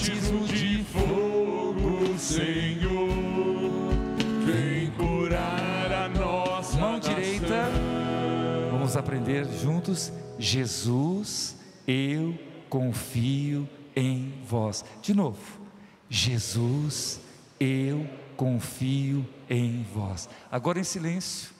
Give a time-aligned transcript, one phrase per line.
[0.00, 3.10] batismo de fogo, Senhor.
[4.46, 7.14] Vem curar a nossa Mão nação.
[7.14, 7.68] direita.
[8.70, 10.10] Vamos aprender juntos.
[10.38, 11.54] Jesus,
[11.86, 12.34] eu
[12.70, 14.86] confio em vós.
[15.02, 15.60] De novo.
[16.08, 17.20] Jesus,
[17.58, 18.08] eu
[18.38, 20.30] confio em vós.
[20.50, 21.50] Agora em silêncio.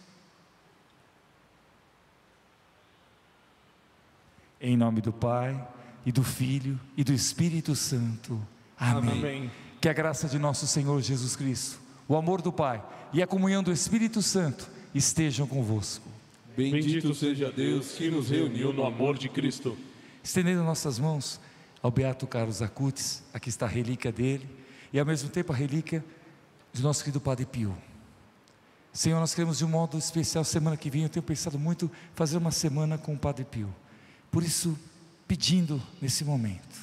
[4.59, 5.63] Em nome do Pai,
[6.05, 8.41] e do Filho, e do Espírito Santo.
[8.79, 9.19] Amém.
[9.19, 9.51] Amém.
[9.81, 12.83] Que a graça de nosso Senhor Jesus Cristo, o amor do Pai
[13.13, 16.09] e a comunhão do Espírito Santo estejam convosco.
[16.57, 19.77] Bendito seja Deus que nos reuniu no amor de Cristo.
[20.23, 21.41] Estendendo nossas mãos
[21.83, 24.49] ao Beato Carlos Acutis, aqui está a relíquia dele,
[24.93, 26.05] e ao mesmo tempo a relíquia
[26.73, 27.75] de nosso querido Padre Pio.
[28.93, 32.37] Senhor, nós queremos de um modo especial, semana que vem, eu tenho pensado muito fazer
[32.37, 33.73] uma semana com o Padre Pio.
[34.31, 34.77] Por isso,
[35.31, 36.77] pedindo nesse momento,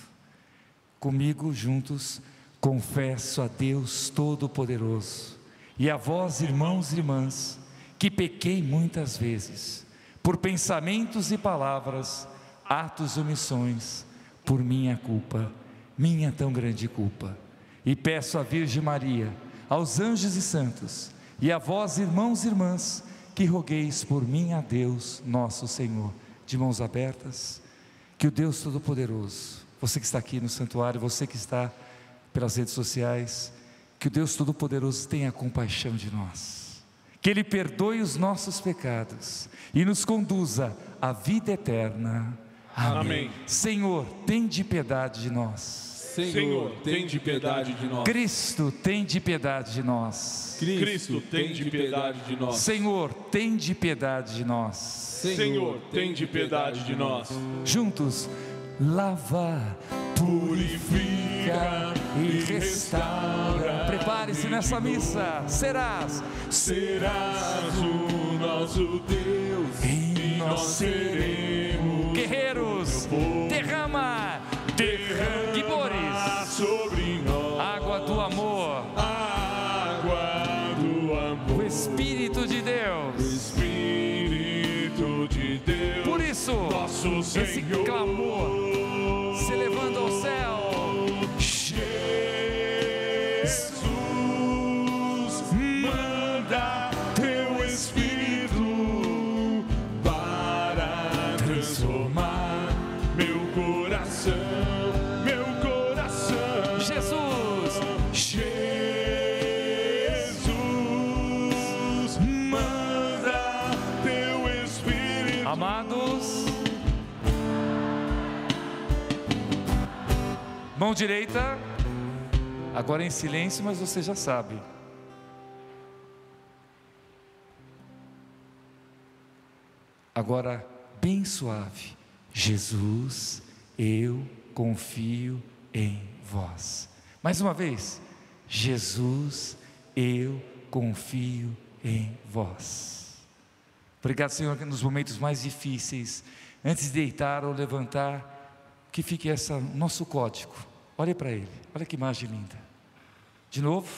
[1.02, 2.22] comigo juntos,
[2.62, 5.38] confesso a Deus Todo-Poderoso
[5.78, 7.60] e a vós, irmãos e irmãs,
[8.00, 9.86] que pequei muitas vezes,
[10.24, 12.26] por pensamentos e palavras,
[12.64, 14.06] atos e omissões,
[14.46, 15.52] por minha culpa,
[15.98, 17.38] minha tão grande culpa.
[17.86, 19.30] E peço à Virgem Maria,
[19.68, 23.04] aos anjos e santos, e a vós, irmãos e irmãs,
[23.36, 26.14] que rogueis por mim a Deus, nosso Senhor,
[26.46, 27.67] de mãos abertas,
[28.18, 31.72] que o Deus Todo-Poderoso, você que está aqui no santuário, você que está
[32.34, 33.52] pelas redes sociais,
[34.00, 36.84] que o Deus Todo-Poderoso tenha compaixão de nós,
[37.22, 42.38] que Ele perdoe os nossos pecados e nos conduza à vida eterna.
[42.76, 43.00] Amém.
[43.00, 43.32] Amém.
[43.46, 45.87] Senhor, tem de piedade de nós.
[46.26, 48.04] Senhor, tem de piedade de nós.
[48.04, 50.56] Cristo, tem de piedade de nós.
[50.60, 52.56] Cristo, tem de piedade de nós.
[52.58, 54.78] Senhor, tem de piedade de nós.
[54.78, 57.30] Senhor, tem de piedade de nós.
[57.64, 58.30] Juntos,
[58.80, 59.78] lava,
[60.16, 63.86] Purifica e restaura.
[63.86, 65.44] Prepare-se nessa missa.
[65.48, 73.08] Serás Serás o nosso Deus E nós nós seremos guerreiros.
[87.88, 88.47] Esse Senhor.
[120.88, 121.42] Mão direita.
[122.74, 124.58] Agora em silêncio, mas você já sabe.
[130.16, 130.66] Agora,
[131.02, 131.98] bem suave.
[132.32, 133.42] Jesus,
[133.78, 135.44] eu confio
[135.74, 136.88] em vós.
[137.22, 138.02] Mais uma vez.
[138.48, 139.58] Jesus,
[139.94, 140.42] eu
[140.72, 141.54] confio
[141.84, 143.18] em vós.
[144.00, 146.24] Obrigado, Senhor, que nos momentos mais difíceis,
[146.64, 150.56] antes de deitar ou levantar, que fique essa nosso código.
[150.98, 151.48] Olhe para ele.
[151.76, 152.58] Olha que imagem linda.
[153.52, 153.90] De novo,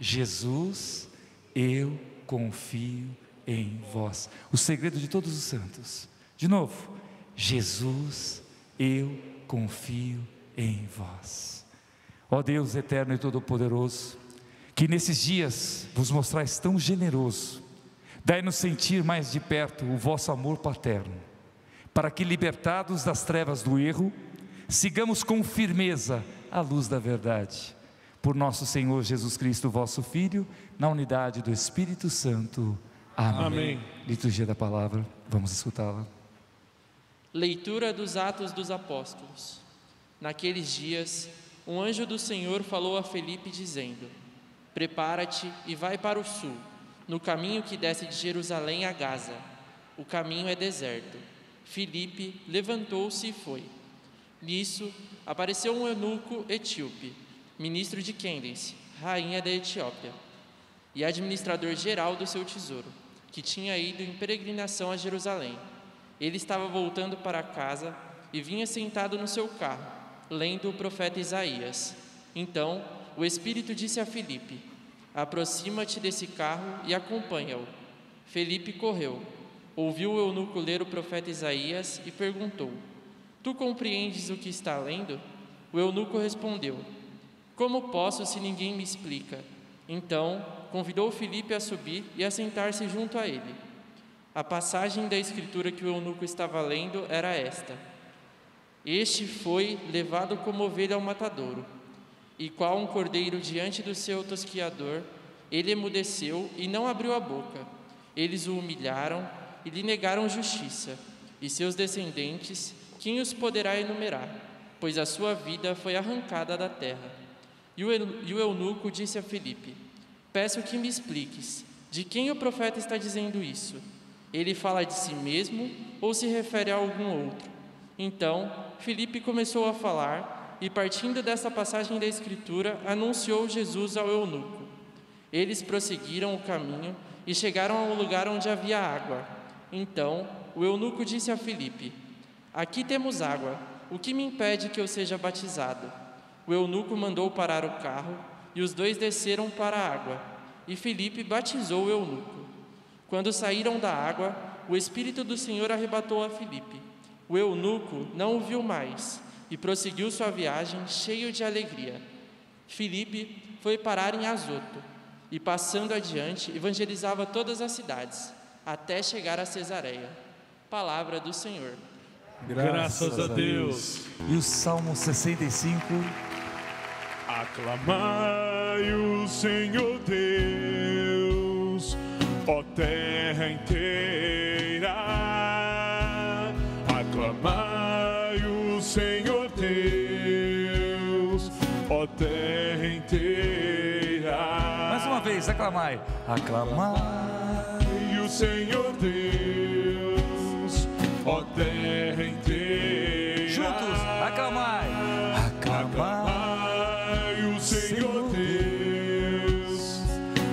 [0.00, 1.08] Jesus,
[1.54, 3.08] eu confio
[3.46, 4.30] em vós.
[4.50, 6.08] O segredo de todos os santos.
[6.36, 6.96] De novo,
[7.36, 8.42] Jesus,
[8.78, 10.26] eu confio
[10.56, 11.64] em vós.
[12.30, 14.18] Ó Deus eterno e todo-poderoso,
[14.74, 17.62] que nesses dias vos mostrais tão generoso,
[18.24, 21.14] dai-nos sentir mais de perto o vosso amor paterno,
[21.92, 24.12] para que, libertados das trevas do erro,
[24.68, 27.74] sigamos com firmeza a luz da verdade.
[28.20, 30.46] Por nosso Senhor Jesus Cristo, vosso Filho,
[30.78, 32.76] na unidade do Espírito Santo.
[33.16, 33.46] Amém.
[33.46, 33.80] Amém.
[34.06, 36.06] Liturgia da palavra, vamos escutá-la.
[37.32, 39.60] Leitura dos Atos dos Apóstolos.
[40.20, 41.28] Naqueles dias,
[41.66, 44.08] um anjo do Senhor falou a Felipe, dizendo:
[44.74, 46.56] Prepara-te e vai para o sul,
[47.06, 49.34] no caminho que desce de Jerusalém a Gaza.
[49.96, 51.18] O caminho é deserto.
[51.64, 53.64] Felipe levantou-se e foi.
[54.40, 54.92] Nisso,
[55.26, 57.12] apareceu um eunuco etíope,
[57.58, 60.12] ministro de Quendense, rainha da Etiópia,
[60.94, 62.86] e administrador geral do seu tesouro,
[63.32, 65.58] que tinha ido em peregrinação a Jerusalém.
[66.20, 67.96] Ele estava voltando para casa
[68.32, 69.86] e vinha sentado no seu carro,
[70.30, 71.94] lendo o profeta Isaías.
[72.34, 72.84] Então,
[73.16, 74.60] o Espírito disse a Filipe:
[75.14, 77.66] Aproxima-te desse carro e acompanha-o.
[78.26, 79.22] Felipe correu,
[79.74, 82.72] ouviu o eunuco ler o profeta Isaías e perguntou:
[83.42, 85.20] Tu compreendes o que está lendo?
[85.72, 86.78] O eunuco respondeu:
[87.54, 89.38] Como posso se ninguém me explica?
[89.88, 93.54] Então, convidou Filipe a subir e a sentar-se junto a ele.
[94.34, 97.76] A passagem da escritura que o eunuco estava lendo era esta:
[98.84, 101.64] Este foi levado como ovelha ao matadouro,
[102.38, 105.02] e qual um cordeiro diante do seu tosquiador,
[105.50, 107.66] ele emudeceu e não abriu a boca.
[108.14, 109.28] Eles o humilharam
[109.64, 110.98] e lhe negaram justiça,
[111.40, 114.28] e seus descendentes, quem os poderá enumerar?
[114.80, 117.10] Pois a sua vida foi arrancada da terra.
[117.76, 119.74] E o eunuco disse a Filipe:
[120.32, 123.80] Peço que me expliques, de quem o profeta está dizendo isso?
[124.32, 127.48] Ele fala de si mesmo ou se refere a algum outro?
[127.98, 134.62] Então, Filipe começou a falar e, partindo dessa passagem da Escritura, anunciou Jesus ao eunuco.
[135.32, 136.94] Eles prosseguiram o caminho
[137.26, 139.26] e chegaram ao lugar onde havia água.
[139.72, 141.92] Então, o eunuco disse a Filipe:
[142.58, 143.56] Aqui temos água,
[143.88, 145.92] o que me impede que eu seja batizado?
[146.44, 148.18] O eunuco mandou parar o carro
[148.52, 150.20] e os dois desceram para a água,
[150.66, 152.48] e Filipe batizou o eunuco.
[153.06, 154.36] Quando saíram da água,
[154.68, 156.82] o Espírito do Senhor arrebatou a Filipe.
[157.28, 162.02] O eunuco não o viu mais e prosseguiu sua viagem cheio de alegria.
[162.66, 164.82] Filipe foi parar em Azoto
[165.30, 168.34] e, passando adiante, evangelizava todas as cidades,
[168.66, 170.10] até chegar a Cesareia.
[170.68, 171.74] Palavra do Senhor.
[172.46, 174.06] Graças, a Deus.
[174.28, 175.78] E o Salmo 65.
[177.28, 181.96] Aclamai o Senhor Deus,
[182.46, 184.94] ó terra inteira.
[186.88, 191.50] Aclamai o Senhor Deus,
[191.90, 194.36] ó terra inteira.
[194.90, 196.00] Mais uma vez, aclamai.
[196.26, 196.98] Aclamai
[198.24, 199.77] o Senhor Deus,
[201.28, 203.48] ó terra inteira.
[203.48, 204.88] Juntos, aclamai.
[205.46, 207.44] Aclamai.
[207.54, 210.00] O Senhor Deus,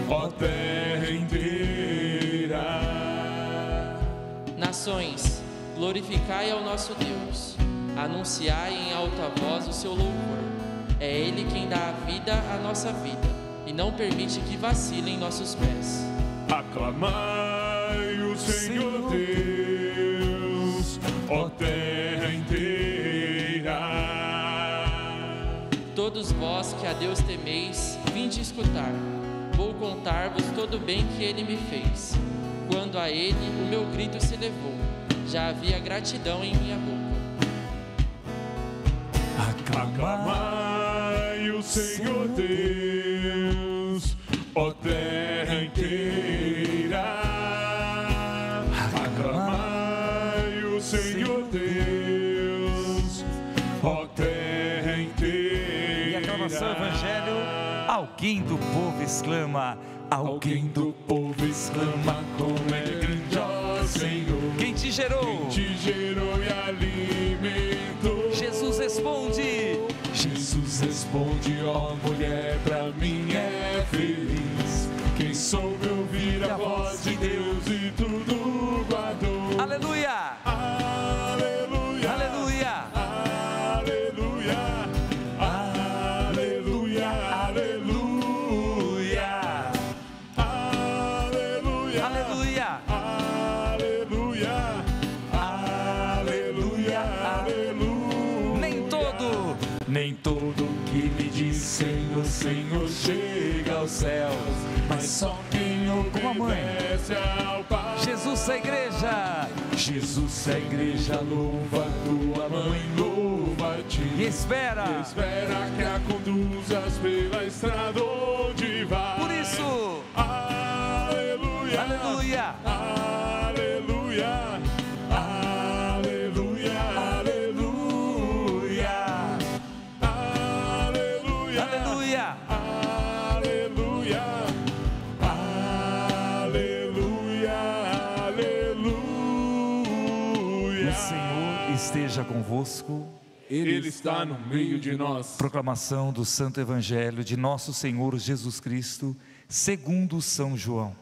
[0.10, 2.66] ó terra inteira.
[4.58, 5.42] Nações,
[5.76, 7.56] glorificai ao nosso Deus,
[7.98, 10.14] anunciai em alta voz o seu louvor.
[11.00, 13.28] É Ele quem dá a vida à nossa vida
[13.66, 16.06] e não permite que vacilem nossos pés.
[16.50, 19.55] Aclamai o Senhor Deus,
[21.30, 23.80] ó terra inteira.
[25.96, 28.92] Todos vós que a Deus temeis, vinde escutar.
[29.56, 32.14] Vou contar-vos todo o bem que Ele me fez.
[32.72, 34.74] Quando a Ele o meu grito se levou,
[35.28, 36.96] já havia gratidão em minha boca.
[39.78, 44.16] Aclamai o Senhor Deus,
[44.54, 46.35] ó terra inteira.
[59.26, 59.78] Exclama.
[60.12, 64.56] Alguém do povo exclama como é grande, ó Senhor.
[64.58, 65.48] Quem te gerou?
[65.50, 68.32] Te gerou e alimentou.
[68.32, 69.80] Jesus responde.
[70.14, 73.15] Jesus responde, ó mulher, pra mim
[108.04, 109.48] Jesus a igreja.
[109.76, 114.02] Jesus, a igreja louva tua mãe, louva-te.
[114.02, 115.02] E espera.
[115.02, 119.20] Espera que a conduzas pela estrada onde vai.
[119.20, 120.02] Por isso.
[120.16, 121.82] Aleluia.
[121.82, 122.56] Aleluia.
[122.66, 124.55] Aleluia.
[142.46, 143.08] Convosco.
[143.50, 145.36] Ele está no meio de nós.
[145.38, 149.16] Proclamação do Santo Evangelho de nosso Senhor Jesus Cristo,
[149.48, 150.96] segundo São João.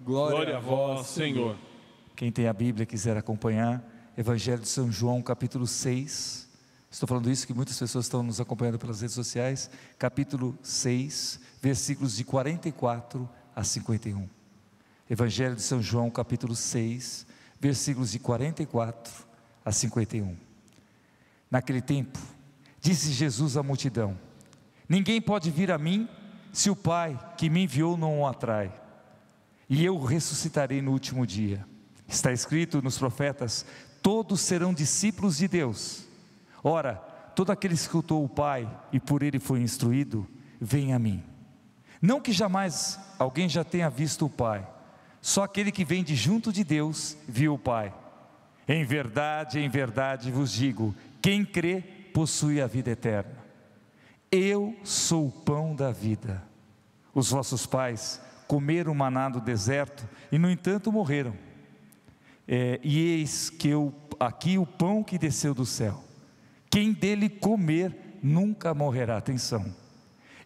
[0.00, 1.56] Glória a vós, Senhor.
[2.16, 3.82] Quem tem a Bíblia e quiser acompanhar,
[4.16, 6.48] Evangelho de São João, capítulo 6.
[6.90, 9.70] Estou falando isso que muitas pessoas estão nos acompanhando pelas redes sociais.
[9.98, 14.28] Capítulo 6, versículos de 44 a 51.
[15.08, 17.26] Evangelho de São João, capítulo 6,
[17.60, 19.12] versículos de 44
[19.64, 20.49] a 51.
[21.50, 22.18] Naquele tempo,
[22.80, 24.16] disse Jesus à multidão:
[24.88, 26.08] Ninguém pode vir a mim
[26.52, 28.72] se o Pai que me enviou não o atrai.
[29.68, 31.64] E eu ressuscitarei no último dia.
[32.06, 33.64] Está escrito nos profetas:
[34.02, 36.06] todos serão discípulos de Deus.
[36.62, 36.94] Ora,
[37.34, 40.26] todo aquele que escutou o Pai e por ele foi instruído,
[40.60, 41.22] vem a mim.
[42.02, 44.66] Não que jamais alguém já tenha visto o Pai,
[45.20, 47.94] só aquele que vem de junto de Deus viu o Pai.
[48.66, 53.38] Em verdade, em verdade vos digo: quem crê possui a vida eterna.
[54.30, 56.42] Eu sou o pão da vida.
[57.14, 61.34] Os vossos pais comeram maná no deserto e, no entanto, morreram.
[62.46, 66.02] É, e eis que eu, aqui o pão que desceu do céu.
[66.70, 69.16] Quem dele comer nunca morrerá.
[69.16, 69.74] Atenção.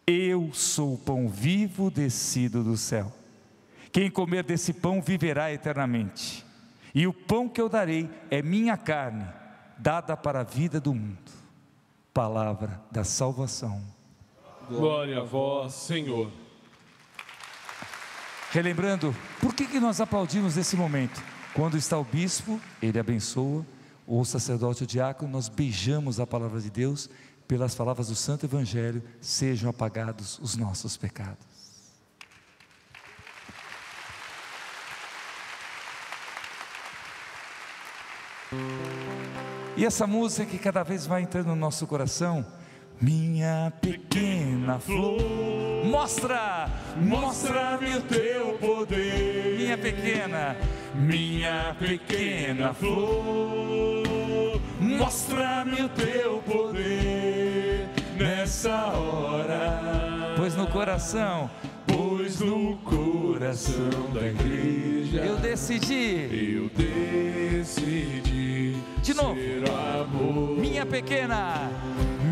[0.06, 3.12] Eu sou o pão vivo descido do céu.
[3.92, 6.44] Quem comer desse pão viverá eternamente.
[6.94, 9.26] E o pão que eu darei é minha carne,
[9.78, 11.44] dada para a vida do mundo
[12.14, 13.82] palavra da salvação.
[14.68, 16.30] Glória a vós, Senhor.
[18.52, 21.20] Relembrando, por que, que nós aplaudimos nesse momento?
[21.52, 23.66] Quando está o bispo, ele abençoa,
[24.06, 27.10] ou o sacerdote o diácono, nós beijamos a palavra de Deus,
[27.48, 31.54] pelas palavras do Santo Evangelho, sejam apagados os nossos pecados.
[39.76, 42.46] E essa música que cada vez vai entrando no nosso coração,
[43.00, 45.20] minha pequena flor,
[45.84, 50.56] mostra, mostra-me o teu poder, minha pequena,
[50.94, 61.50] minha pequena flor, mostra-me o teu poder nessa hora, pois no coração,
[62.24, 66.70] pois no coração da igreja, eu decidi, eu
[67.54, 69.38] decidi de novo.
[70.00, 71.70] Amor, minha pequena,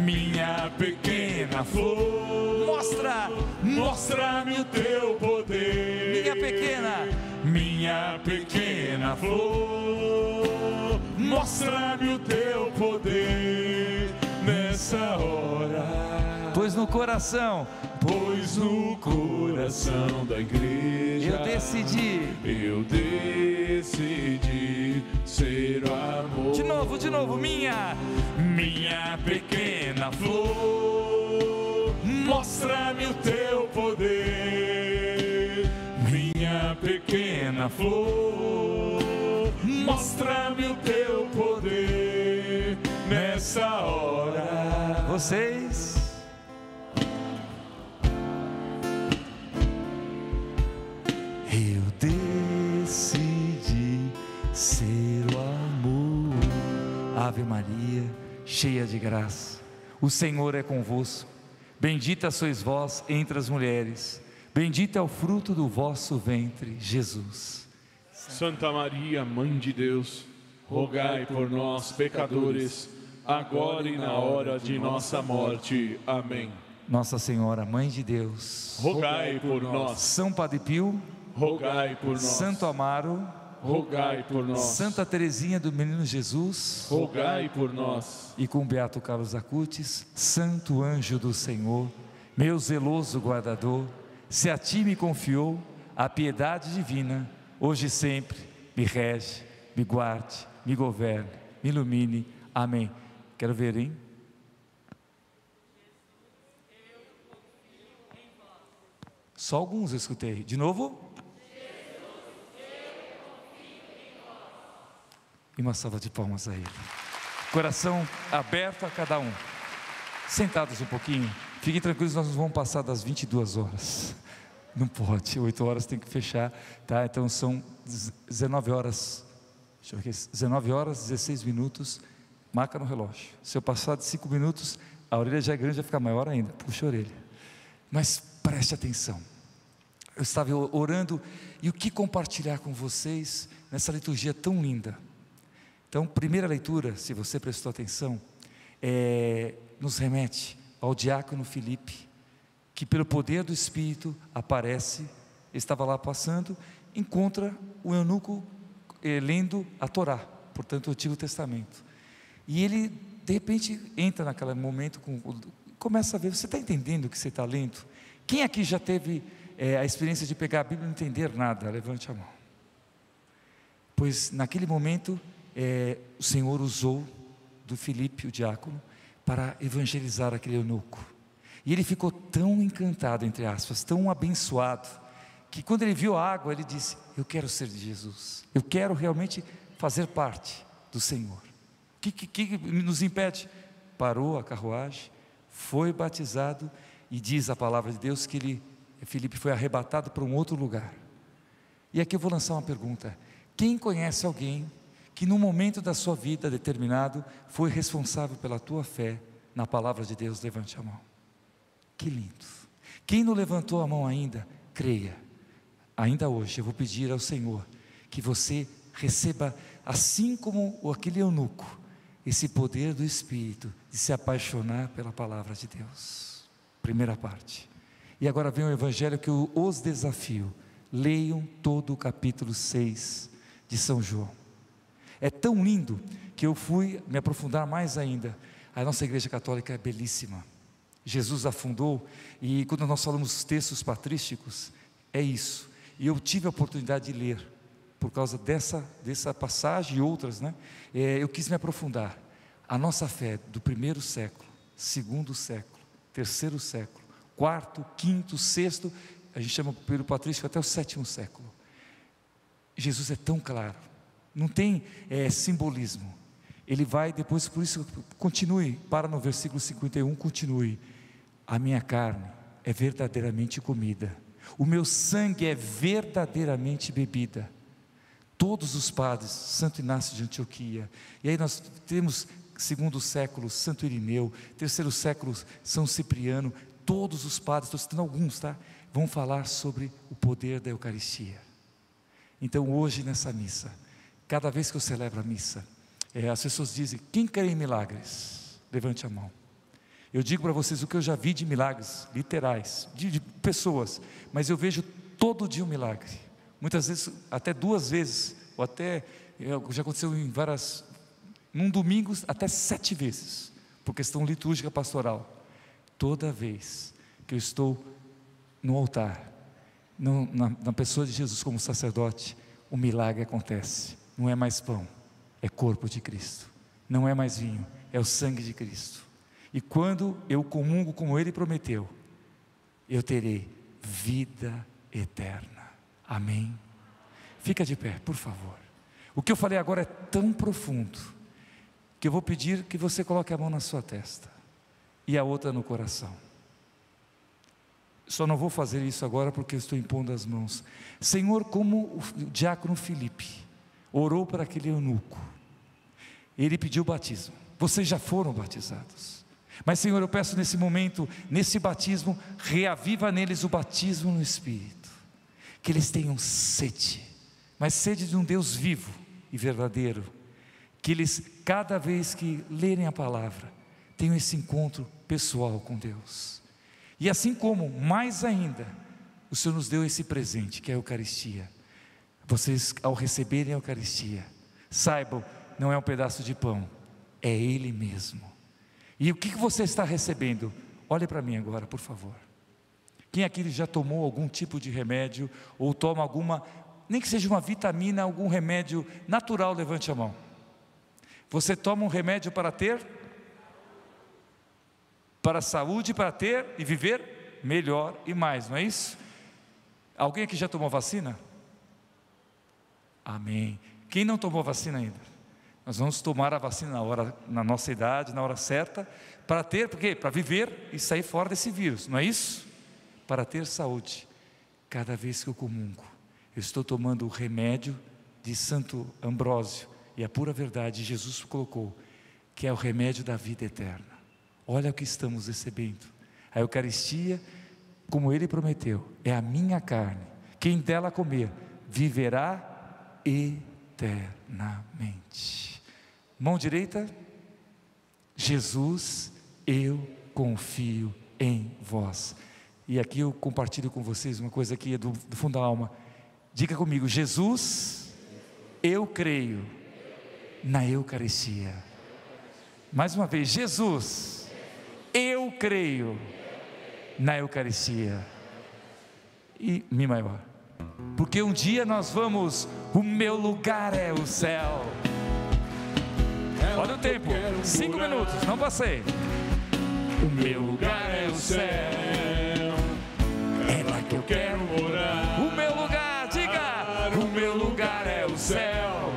[0.02, 3.30] minha pequena flor, mostra,
[3.62, 6.22] mostra-me o teu poder.
[6.22, 7.06] Minha pequena,
[7.44, 14.08] minha pequena flor, mostra-me o teu poder
[14.42, 16.12] nessa hora.
[16.54, 17.66] Pois no coração,
[18.02, 26.52] pois no coração da igreja eu decidi, eu decidi ser o amor.
[26.52, 27.96] De novo, de novo, minha,
[28.38, 35.68] minha pequena flor, mostra-me o teu poder.
[36.10, 39.02] Minha pequena flor,
[39.64, 42.78] mostra-me o teu poder
[43.08, 45.04] nessa hora.
[45.08, 45.91] Vocês
[57.32, 58.04] Ave Maria,
[58.44, 59.58] cheia de graça,
[60.02, 61.30] o Senhor é convosco.
[61.80, 64.20] Bendita sois vós entre as mulheres,
[64.54, 67.66] bendito é o fruto do vosso ventre, Jesus.
[68.12, 70.26] Santa Maria, Mãe de Deus,
[70.68, 72.90] rogai por nós, pecadores,
[73.24, 75.98] agora e na hora de nossa morte.
[76.06, 76.52] Amém.
[76.86, 79.98] Nossa Senhora, Mãe de Deus, rogai por nós.
[80.00, 81.00] São Padre Pio,
[81.34, 82.20] rogai por nós.
[82.20, 83.26] Santo Amaro,
[83.62, 84.60] rogai por nós.
[84.60, 88.34] Santa Teresinha do Menino Jesus, rogai por nós.
[88.36, 91.88] E com Beato Carlos Acutis, Santo Anjo do Senhor,
[92.36, 93.86] meu zeloso guardador,
[94.28, 95.58] se a ti me confiou
[95.96, 98.38] a piedade divina, hoje e sempre
[98.76, 99.42] me rege,
[99.76, 101.30] me guarde, me governe,
[101.62, 102.26] me ilumine.
[102.54, 102.90] Amém.
[103.38, 103.92] Quero ver, hein?
[109.36, 110.44] Só alguns eu escutei.
[110.44, 111.11] De novo?
[115.56, 116.66] E uma salva de palmas a Ele.
[117.52, 119.30] Coração aberto a cada um.
[120.28, 121.30] Sentados um pouquinho.
[121.60, 124.14] Fiquem tranquilos, nós não vamos passar das 22 horas.
[124.74, 126.50] Não pode, 8 horas tem que fechar,
[126.86, 127.04] tá?
[127.04, 127.62] Então são
[128.26, 129.24] 19 horas,
[129.80, 132.00] deixa eu ver aqui, 19 horas, 16 minutos,
[132.52, 133.28] marca no relógio.
[133.42, 134.78] Se eu passar de 5 minutos,
[135.10, 137.14] a orelha já é grande, vai ficar maior ainda, puxa a orelha.
[137.90, 139.20] Mas preste atenção.
[140.16, 141.20] Eu estava orando
[141.62, 144.98] e o que compartilhar com vocês nessa liturgia tão linda.
[145.92, 148.18] Então, primeira leitura, se você prestou atenção,
[148.80, 152.08] é, nos remete ao diácono Filipe,
[152.74, 155.04] que pelo poder do Espírito aparece,
[155.52, 156.56] estava lá passando,
[156.96, 158.42] encontra o eunuco
[159.02, 160.16] eh, lendo a Torá,
[160.54, 161.84] portanto o Antigo Testamento.
[162.48, 162.88] E ele,
[163.22, 165.20] de repente, entra naquele momento, com,
[165.78, 167.84] começa a ver, você está entendendo o que você está lendo?
[168.26, 169.22] Quem aqui já teve
[169.58, 171.70] eh, a experiência de pegar a Bíblia e não entender nada?
[171.70, 172.32] Levante a mão.
[173.94, 175.20] Pois naquele momento,
[175.54, 177.06] eh, o Senhor usou
[177.64, 178.80] do Filipe, o diácono,
[179.24, 181.04] para evangelizar aquele eunuco.
[181.64, 184.88] E ele ficou tão encantado, entre aspas, tão abençoado,
[185.50, 188.94] que quando ele viu a água, ele disse: Eu quero ser de Jesus, eu quero
[188.94, 189.44] realmente
[189.78, 191.38] fazer parte do Senhor.
[191.96, 193.48] O que, que, que nos impede?
[193.96, 195.10] Parou a carruagem,
[195.48, 196.70] foi batizado
[197.10, 198.62] e diz a palavra de Deus que ele,
[199.02, 200.92] Felipe foi arrebatado para um outro lugar.
[201.92, 203.16] E aqui eu vou lançar uma pergunta:
[203.56, 204.70] quem conhece alguém
[205.14, 209.20] que no momento da sua vida determinado foi responsável pela tua fé
[209.54, 210.40] na palavra de Deus?
[210.42, 210.98] Levante a mão.
[211.96, 212.46] Que lindo.
[213.06, 215.16] Quem não levantou a mão ainda, creia.
[215.96, 217.66] Ainda hoje eu vou pedir ao Senhor
[218.10, 219.54] que você receba,
[219.84, 221.78] assim como aquele eunuco,
[222.24, 226.44] esse poder do Espírito de se apaixonar pela palavra de Deus.
[226.80, 227.68] Primeira parte.
[228.20, 230.52] E agora vem o Evangelho que eu os desafio.
[230.92, 233.30] Leiam todo o capítulo 6
[233.68, 234.41] de São João.
[235.22, 236.00] É tão lindo
[236.34, 238.36] que eu fui me aprofundar mais ainda.
[238.74, 240.44] A nossa igreja católica é belíssima.
[241.04, 242.04] Jesus afundou,
[242.40, 244.72] e quando nós falamos textos patrísticos,
[245.12, 245.70] é isso.
[245.96, 247.48] E eu tive a oportunidade de ler,
[248.00, 250.52] por causa dessa, dessa passagem e outras, né?
[250.92, 252.18] É, eu quis me aprofundar.
[252.68, 255.78] A nossa fé do primeiro século, segundo século,
[256.12, 257.04] terceiro século,
[257.36, 258.92] quarto, quinto, sexto,
[259.32, 261.48] a gente chama pelo patrístico até o sétimo século.
[262.76, 263.76] Jesus é tão claro,
[264.34, 266.12] não tem é, simbolismo.
[266.66, 267.86] Ele vai depois, por isso,
[268.16, 270.78] continue, para no versículo 51, continue.
[271.46, 272.24] A minha carne
[272.64, 274.16] é verdadeiramente comida,
[274.56, 277.50] o meu sangue é verdadeiramente bebida.
[278.38, 280.90] Todos os padres, Santo Inácio de Antioquia,
[281.22, 286.52] e aí nós temos, segundo século, Santo Irineu, terceiro século, São Cipriano,
[286.84, 288.56] todos os padres, estou citando alguns, tá?
[288.92, 291.40] Vão falar sobre o poder da Eucaristia.
[292.40, 293.72] Então, hoje nessa missa,
[294.32, 295.62] cada vez que eu celebro a missa,
[296.14, 298.58] é, as pessoas dizem: quem crê em milagres?
[298.72, 299.30] Levante a mão.
[300.10, 304.00] Eu digo para vocês o que eu já vi de milagres literais, de, de pessoas,
[304.32, 304.82] mas eu vejo
[305.18, 306.08] todo dia um milagre.
[306.58, 309.04] Muitas vezes, até duas vezes, ou até,
[309.68, 310.82] já aconteceu em várias,
[311.52, 313.52] num domingo, até sete vezes,
[313.84, 315.44] por questão litúrgica pastoral.
[315.98, 316.94] Toda vez
[317.26, 317.84] que eu estou
[318.62, 319.30] no altar,
[319.98, 322.34] no, na, na pessoa de Jesus como sacerdote,
[322.70, 324.00] o milagre acontece.
[324.16, 324.86] Não é mais pão,
[325.40, 326.46] é corpo de Cristo.
[326.88, 329.02] Não é mais vinho, é o sangue de Cristo.
[329.52, 331.88] E quando eu comungo como Ele prometeu,
[332.88, 333.48] eu terei
[333.82, 335.70] vida eterna.
[336.06, 336.58] Amém?
[337.40, 338.56] Fica de pé, por favor.
[339.14, 340.98] O que eu falei agora é tão profundo
[341.98, 344.30] que eu vou pedir que você coloque a mão na sua testa
[345.06, 346.12] e a outra no coração.
[348.06, 350.62] Só não vou fazer isso agora porque eu estou impondo as mãos.
[351.00, 353.41] Senhor, como o diácono Felipe
[353.92, 355.20] orou para aquele eunuco,
[356.36, 357.34] ele pediu batismo.
[357.58, 359.22] Vocês já foram batizados.
[359.64, 364.90] Mas, Senhor, eu peço nesse momento, nesse batismo, reaviva neles o batismo no Espírito,
[365.62, 367.02] que eles tenham sede,
[367.58, 368.90] mas sede de um Deus vivo
[369.30, 370.04] e verdadeiro,
[370.80, 373.52] que eles, cada vez que lerem a palavra,
[373.96, 376.42] tenham esse encontro pessoal com Deus.
[376.98, 378.66] E assim como, mais ainda,
[379.30, 381.48] o Senhor nos deu esse presente, que é a Eucaristia.
[382.32, 384.24] Vocês, ao receberem a Eucaristia,
[384.70, 385.22] saibam,
[385.58, 386.66] não é um pedaço de pão,
[387.20, 388.32] é Ele mesmo
[388.98, 390.52] e o que você está recebendo?
[390.88, 392.14] Olhe para mim agora, por favor.
[393.10, 396.40] Quem aqui já tomou algum tipo de remédio ou toma alguma,
[396.88, 400.14] nem que seja uma vitamina, algum remédio natural, levante a mão.
[401.28, 402.80] Você toma um remédio para ter?
[405.20, 408.96] Para a saúde, para ter e viver melhor e mais, não é isso?
[409.98, 411.18] Alguém aqui já tomou vacina?
[413.04, 413.58] Amém.
[413.88, 415.12] Quem não tomou vacina ainda?
[415.64, 418.88] Nós vamos tomar a vacina na, hora, na nossa idade, na hora certa,
[419.26, 422.46] para ter, porque Para viver e sair fora desse vírus, não é isso?
[423.06, 424.08] Para ter saúde.
[424.68, 425.84] Cada vez que eu comungo,
[426.34, 427.78] eu estou tomando o remédio
[428.22, 431.76] de Santo Ambrósio, e a pura verdade, Jesus colocou,
[432.34, 433.84] que é o remédio da vida eterna.
[434.46, 435.86] Olha o que estamos recebendo.
[436.34, 437.20] A Eucaristia,
[437.90, 440.00] como ele prometeu, é a minha carne.
[440.40, 441.30] Quem dela comer,
[441.68, 442.51] viverá
[443.04, 444.52] eternamente.
[446.18, 446.86] Mão direita,
[448.16, 449.12] Jesus,
[449.46, 449.84] eu
[450.14, 452.14] confio em vós.
[452.68, 455.70] E aqui eu compartilho com vocês uma coisa aqui do, do fundo da alma.
[456.32, 457.92] Diga comigo, Jesus,
[458.62, 459.44] eu creio
[460.42, 461.54] na Eucaristia.
[462.72, 464.30] Mais uma vez, Jesus,
[464.94, 465.98] eu creio
[466.98, 468.04] na Eucaristia.
[469.38, 470.31] E Mi maior.
[470.96, 474.64] Porque um dia nós vamos, o meu lugar é o céu.
[476.56, 477.10] Olha o tempo,
[477.42, 478.82] cinco minutos, não passei.
[480.02, 481.40] O meu lugar é o céu.
[483.48, 485.20] É lá que eu quero morar.
[485.20, 486.90] O meu lugar, diga!
[487.00, 488.92] O meu lugar é o céu.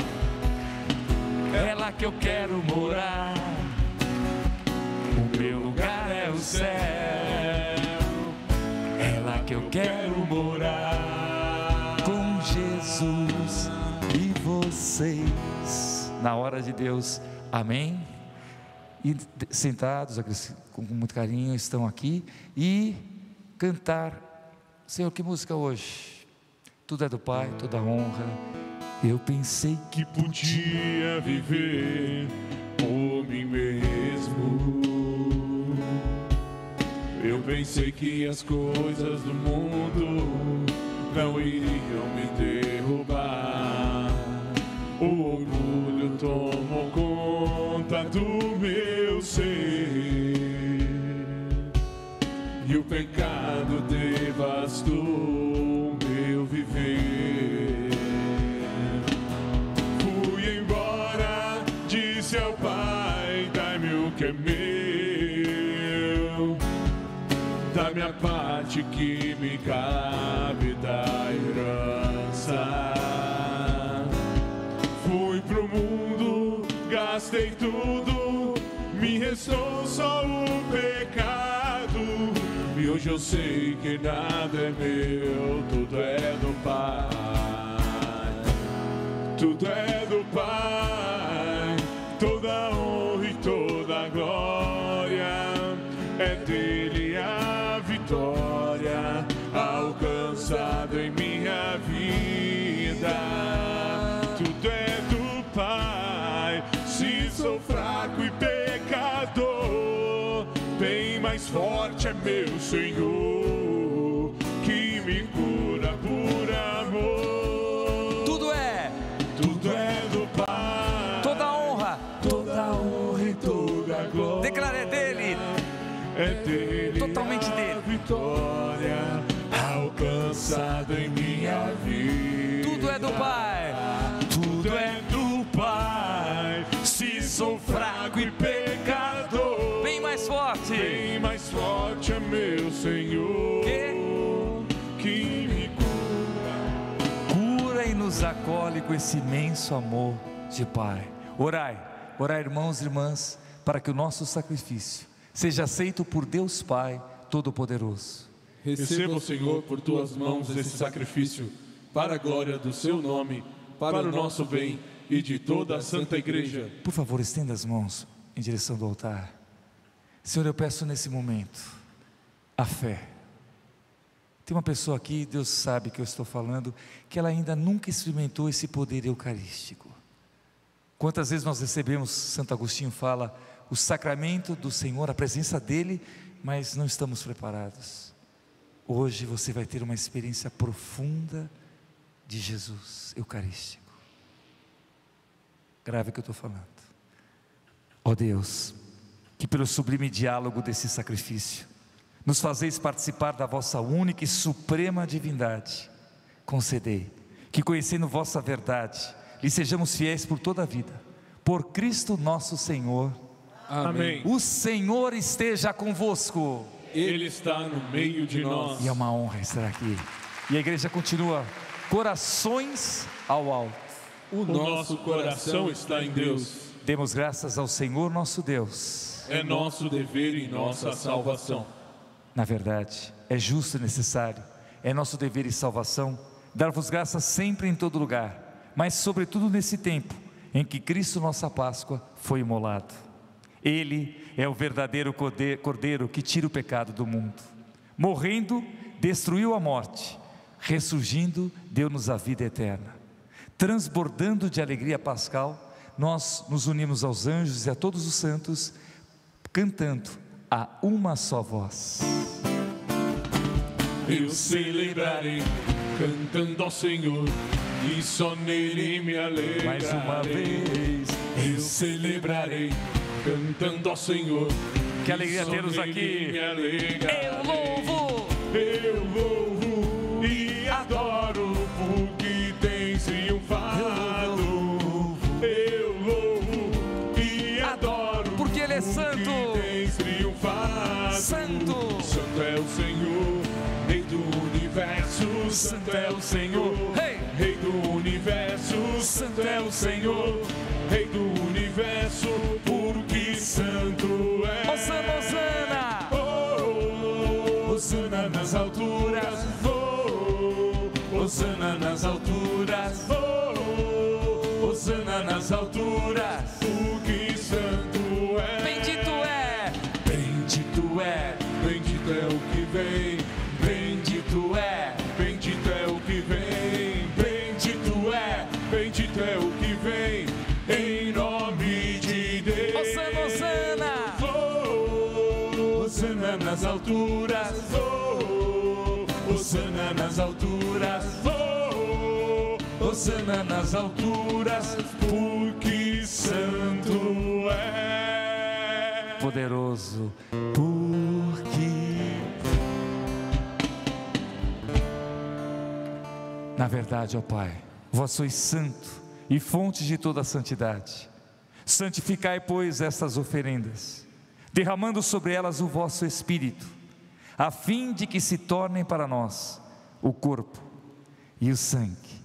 [1.54, 3.34] É lá que eu quero morar.
[5.18, 6.66] O meu lugar é o céu.
[9.00, 11.05] É lá que eu quero morar
[14.76, 16.12] vocês.
[16.22, 18.06] Na hora de Deus, amém?
[19.04, 19.16] E
[19.50, 20.20] sentados,
[20.74, 22.24] com muito carinho, estão aqui
[22.58, 22.94] e
[23.58, 24.20] cantar.
[24.86, 26.28] Senhor, que música hoje?
[26.86, 28.26] Tudo é do Pai, toda honra.
[29.04, 32.28] Eu pensei que podia viver
[32.78, 34.82] por mim mesmo.
[37.24, 40.66] Eu pensei que as coisas do mundo
[41.16, 42.75] não iriam me derrubar.
[45.02, 50.36] O orgulho tomou conta do meu ser.
[52.66, 54.96] E o pecado devastou
[56.08, 57.90] meu viver.
[60.00, 64.32] Fui embora, disse ao pai: Dai-me o que é
[66.38, 66.58] meu,
[67.74, 72.05] da minha parte que me cabe da herança.
[77.26, 78.54] Gastei tudo,
[78.94, 82.00] me restou só o pecado.
[82.78, 87.10] E hoje eu sei que nada é meu, tudo é do Pai.
[89.40, 91.76] Tudo é do Pai,
[92.20, 95.26] toda honra e toda glória
[96.20, 100.75] é dele a vitória alcançada
[111.36, 114.32] mais forte é meu Senhor
[114.64, 118.24] que me cura por amor.
[118.26, 118.90] tudo é,
[119.36, 121.22] Tudo é do Pai.
[121.22, 124.42] toda honra, toda honra e toda glória.
[124.44, 125.38] declara é dele.
[126.18, 127.00] É dele.
[127.00, 127.82] Totalmente a dele.
[127.86, 129.22] Vitória
[129.76, 132.70] alcançada em minha vida.
[132.70, 133.76] Tudo é do Pai.
[134.30, 136.66] Tudo é do Pai.
[136.86, 140.72] Se sou fraco e pecador, Bem mais forte.
[140.72, 141.05] bem mais forte
[142.16, 143.64] é meu Senhor.
[144.98, 147.34] Que me cura.
[147.34, 150.16] Cura e nos acolhe com esse imenso amor
[150.50, 151.08] de Pai.
[151.38, 151.78] Orai,
[152.18, 158.30] orai, irmãos e irmãs, para que o nosso sacrifício seja aceito por Deus Pai Todo-Poderoso.
[158.64, 161.52] Receba, Senhor, por tuas mãos esse sacrifício,
[161.94, 163.44] para a glória do seu nome,
[163.78, 166.72] para o nosso bem e de toda a Santa Igreja.
[166.84, 169.32] Por favor, estenda as mãos em direção do altar.
[170.24, 171.75] Senhor, eu peço nesse momento
[172.58, 173.10] a fé.
[174.46, 176.74] Tem uma pessoa aqui, Deus sabe que eu estou falando,
[177.10, 179.90] que ela ainda nunca experimentou esse poder eucarístico.
[180.98, 183.38] Quantas vezes nós recebemos, Santo Agostinho fala,
[183.70, 186.00] o sacramento do Senhor, a presença dEle,
[186.44, 188.14] mas não estamos preparados.
[188.88, 191.50] Hoje você vai ter uma experiência profunda
[192.28, 193.84] de Jesus eucarístico.
[195.84, 196.64] Grave o que eu estou falando.
[198.04, 198.76] Ó Deus,
[199.40, 201.68] que pelo sublime diálogo desse sacrifício,
[202.26, 205.90] nos fazeis participar da vossa única e suprema divindade,
[206.46, 207.12] concedei
[207.52, 209.00] que, conhecendo vossa verdade,
[209.42, 210.94] lhe sejamos fiéis por toda a vida.
[211.44, 213.14] Por Cristo nosso Senhor.
[213.70, 214.22] Amém.
[214.26, 216.66] O Senhor esteja convosco.
[216.94, 218.84] Ele está no meio de nós.
[218.84, 219.96] E é uma honra estar aqui.
[220.50, 221.46] E a igreja continua,
[221.90, 223.76] corações ao alto.
[224.32, 226.72] O nosso coração está em Deus.
[226.84, 229.24] Demos graças ao Senhor nosso Deus.
[229.30, 231.66] É nosso dever e nossa salvação.
[232.36, 234.44] Na verdade, é justo e necessário,
[234.84, 236.20] é nosso dever e salvação
[236.54, 240.14] dar-vos graças sempre em todo lugar, mas sobretudo nesse tempo
[240.54, 242.94] em que Cristo, nossa Páscoa, foi imolado.
[243.64, 247.42] Ele é o verdadeiro corde- cordeiro que tira o pecado do mundo.
[247.98, 248.64] Morrendo,
[249.00, 250.20] destruiu a morte,
[250.60, 252.96] ressurgindo, deu-nos a vida eterna.
[253.58, 258.74] Transbordando de alegria pascal, nós nos unimos aos anjos e a todos os santos,
[259.52, 260.10] cantando
[260.56, 262.00] a uma só voz.
[264.08, 265.44] Eu celebrarei
[266.00, 267.26] cantando ao Senhor
[267.92, 269.66] e só nele me alegrarei.
[269.66, 271.10] Mais uma vez.
[271.46, 272.70] eu celebrarei
[273.26, 274.48] cantando ao Senhor.
[275.04, 276.32] Que alegria tê-los aqui.
[276.34, 278.28] Eu louvo!
[278.54, 279.45] Eu louvo
[295.56, 297.18] santo é o Senhor, Hey!
[297.38, 300.42] Rei do universo, santo é o Senhor,
[300.90, 302.28] Rei do universo,
[302.66, 304.72] porque santo é.
[304.74, 306.10] Osana, Osana!
[306.12, 315.85] Oh, Osana nas alturas, oh, Osana nas alturas, oh, Osana nas alturas,
[342.96, 349.18] Osana nas alturas, porque santo é.
[349.20, 350.14] Poderoso,
[350.54, 352.16] porque.
[356.58, 358.90] Na verdade, ó Pai, vós sois santo
[359.30, 361.10] e fonte de toda a santidade.
[361.66, 364.08] Santificai, pois, estas oferendas,
[364.54, 366.66] derramando sobre elas o vosso Espírito,
[367.38, 369.60] a fim de que se tornem para nós
[370.02, 370.62] o corpo
[371.42, 372.25] e o sangue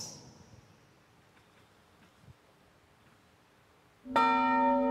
[4.15, 4.90] Música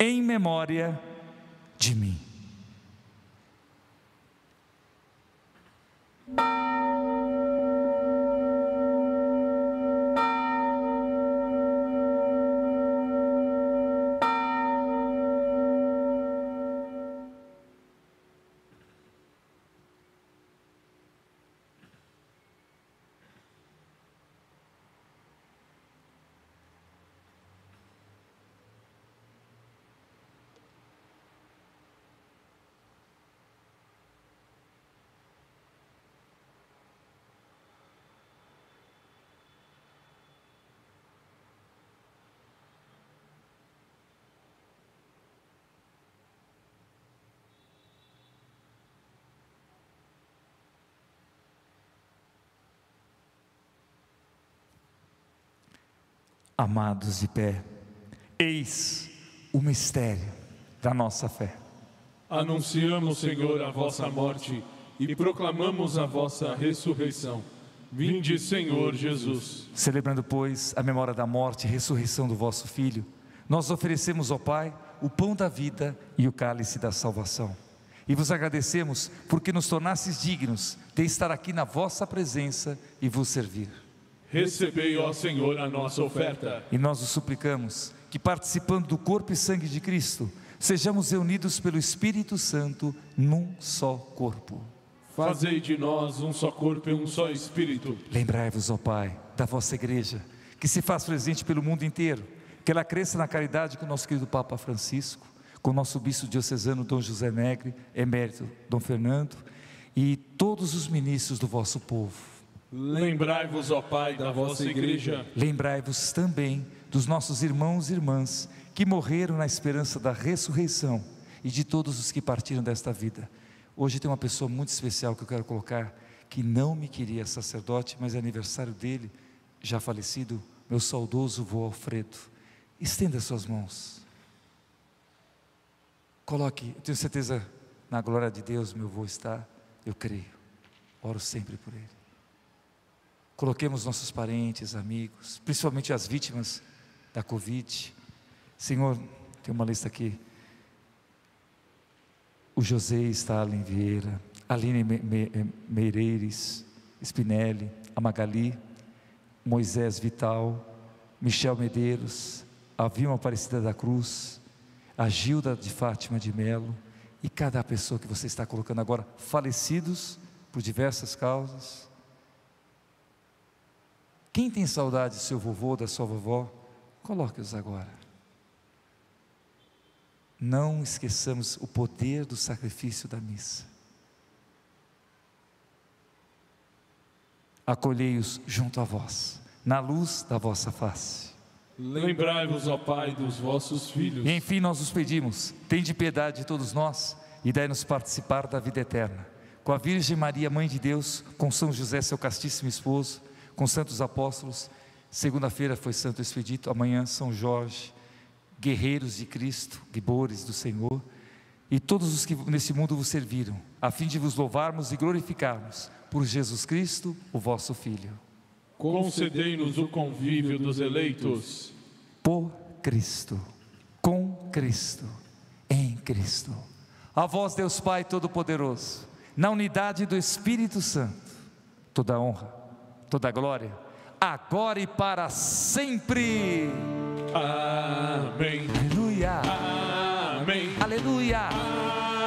[0.00, 0.98] em memória
[1.78, 2.18] de mim.
[56.60, 57.64] Amados de pé,
[58.38, 59.08] eis
[59.50, 60.30] o mistério
[60.82, 61.56] da nossa fé.
[62.28, 64.62] Anunciamos, Senhor, a vossa morte
[64.98, 67.42] e proclamamos a vossa ressurreição.
[67.90, 69.70] Vinde, Senhor Jesus.
[69.74, 73.06] Celebrando, pois, a memória da morte e ressurreição do vosso Filho,
[73.48, 74.70] nós oferecemos ao Pai
[75.00, 77.56] o pão da vida e o cálice da salvação.
[78.06, 83.28] E vos agradecemos porque nos tornastes dignos de estar aqui na vossa presença e vos
[83.28, 83.70] servir.
[84.30, 86.64] Recebei, ó Senhor, a nossa oferta.
[86.70, 91.76] E nós os suplicamos que, participando do corpo e sangue de Cristo, sejamos reunidos pelo
[91.76, 94.62] Espírito Santo num só corpo.
[95.16, 97.98] Fazei de nós um só corpo e um só espírito.
[98.12, 100.24] Lembrai-vos, ó Pai, da vossa igreja,
[100.60, 102.22] que se faz presente pelo mundo inteiro,
[102.64, 105.26] que ela cresça na caridade com o nosso querido Papa Francisco,
[105.60, 109.36] com o nosso bispo diocesano Dom José Negre, emérito Dom Fernando,
[109.96, 112.29] e todos os ministros do vosso povo.
[112.72, 115.26] Lembrai-vos, ó Pai, da vossa igreja.
[115.34, 121.04] Lembrai-vos também dos nossos irmãos e irmãs que morreram na esperança da ressurreição
[121.42, 123.28] e de todos os que partiram desta vida.
[123.76, 125.92] Hoje tem uma pessoa muito especial que eu quero colocar,
[126.28, 129.10] que não me queria sacerdote, mas é aniversário dele,
[129.60, 132.16] já falecido, meu saudoso vô Alfredo.
[132.80, 134.00] Estenda suas mãos.
[136.24, 137.44] Coloque, eu tenho certeza,
[137.90, 139.44] na glória de Deus, meu vô está,
[139.84, 140.38] eu creio.
[141.02, 141.99] Oro sempre por ele.
[143.40, 146.62] Coloquemos nossos parentes, amigos, principalmente as vítimas
[147.10, 147.90] da Covid.
[148.58, 148.98] Senhor,
[149.42, 150.20] tem uma lista aqui.
[152.54, 154.84] O José Stalin Vieira, Aline
[155.66, 156.66] Meireles,
[157.02, 158.58] Spinelli, a Magali,
[159.42, 160.62] Moisés Vital,
[161.18, 162.44] Michel Medeiros,
[162.76, 164.38] a Vilma Aparecida da Cruz,
[164.98, 166.76] a Gilda de Fátima de Melo
[167.22, 170.18] e cada pessoa que você está colocando agora, falecidos
[170.52, 171.88] por diversas causas.
[174.32, 176.50] Quem tem saudade do seu vovô, da sua vovó,
[177.02, 178.00] coloque-os agora.
[180.40, 183.64] Não esqueçamos o poder do sacrifício da missa.
[187.66, 191.30] Acolhei-os junto a vós, na luz da vossa face.
[191.78, 194.26] Lembrai-vos, ó Pai, dos vossos filhos.
[194.26, 198.80] E enfim nós os pedimos, tende piedade de todos nós e dai-nos participar da vida
[198.80, 199.26] eterna.
[199.62, 203.22] Com a Virgem Maria, Mãe de Deus, com São José, seu castíssimo esposo,
[203.60, 204.70] com santos apóstolos,
[205.10, 207.92] segunda-feira foi Santo Expedito, amanhã São Jorge,
[208.58, 211.02] guerreiros de Cristo, guibores do Senhor,
[211.70, 215.90] e todos os que nesse mundo vos serviram, a fim de vos louvarmos e glorificarmos
[216.10, 218.18] por Jesus Cristo, o vosso Filho.
[218.78, 221.70] Concedei-nos o convívio dos eleitos.
[222.22, 222.50] Por
[222.82, 223.38] Cristo,
[224.00, 225.04] com Cristo,
[225.68, 226.56] em Cristo.
[227.14, 231.30] A vós, Deus Pai Todo-Poderoso, na unidade do Espírito Santo,
[231.92, 232.59] toda honra,
[233.10, 233.72] toda glória,
[234.20, 236.70] agora e para sempre.
[237.34, 238.68] Amém.
[238.78, 239.40] Aleluia.
[240.40, 240.70] Amém.
[240.80, 241.48] Aleluia.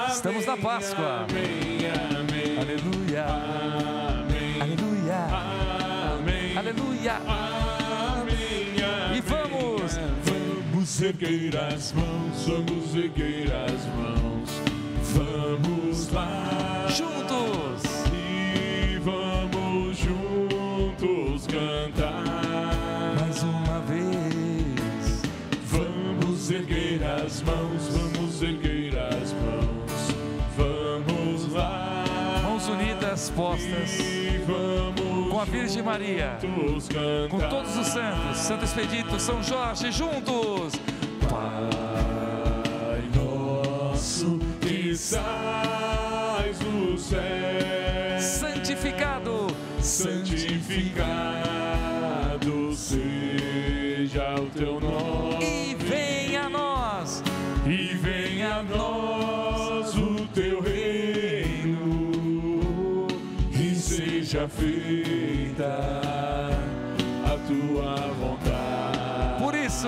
[0.09, 1.25] Estamos na Páscoa.
[1.29, 1.79] Amém.
[2.19, 2.57] Amém.
[2.59, 3.25] Aleluia.
[3.25, 4.61] Amém.
[4.61, 5.17] Aleluia.
[6.19, 6.57] Amém.
[6.57, 7.13] Aleluia.
[8.19, 9.17] Amém.
[9.17, 9.97] E vamos.
[10.25, 14.49] Vamos erguer as mãos, vamos erguer as mãos,
[15.13, 17.22] vamos lá Juntos.
[21.53, 22.23] Cantar.
[23.19, 25.21] Mais uma vez.
[25.65, 30.15] Vamos erguer as mãos, vamos erguer as mãos,
[30.57, 32.03] vamos lá
[32.43, 33.99] Mãos unidas, postas.
[33.99, 36.37] e vamos Com a Virgem Maria.
[36.41, 37.29] cantar.
[37.29, 38.37] Com todos os santos.
[38.37, 40.73] Santo Expedito, São Jorge, juntos.
[41.29, 49.47] Pai nosso que estás no céu, Santificado.
[49.79, 51.42] santificado
[54.43, 55.43] o teu nome.
[55.43, 57.23] E venha a nós.
[57.65, 62.11] E venha a nós o teu reino,
[63.51, 65.79] e seja feita
[67.25, 69.41] a tua vontade.
[69.41, 69.87] Por isso.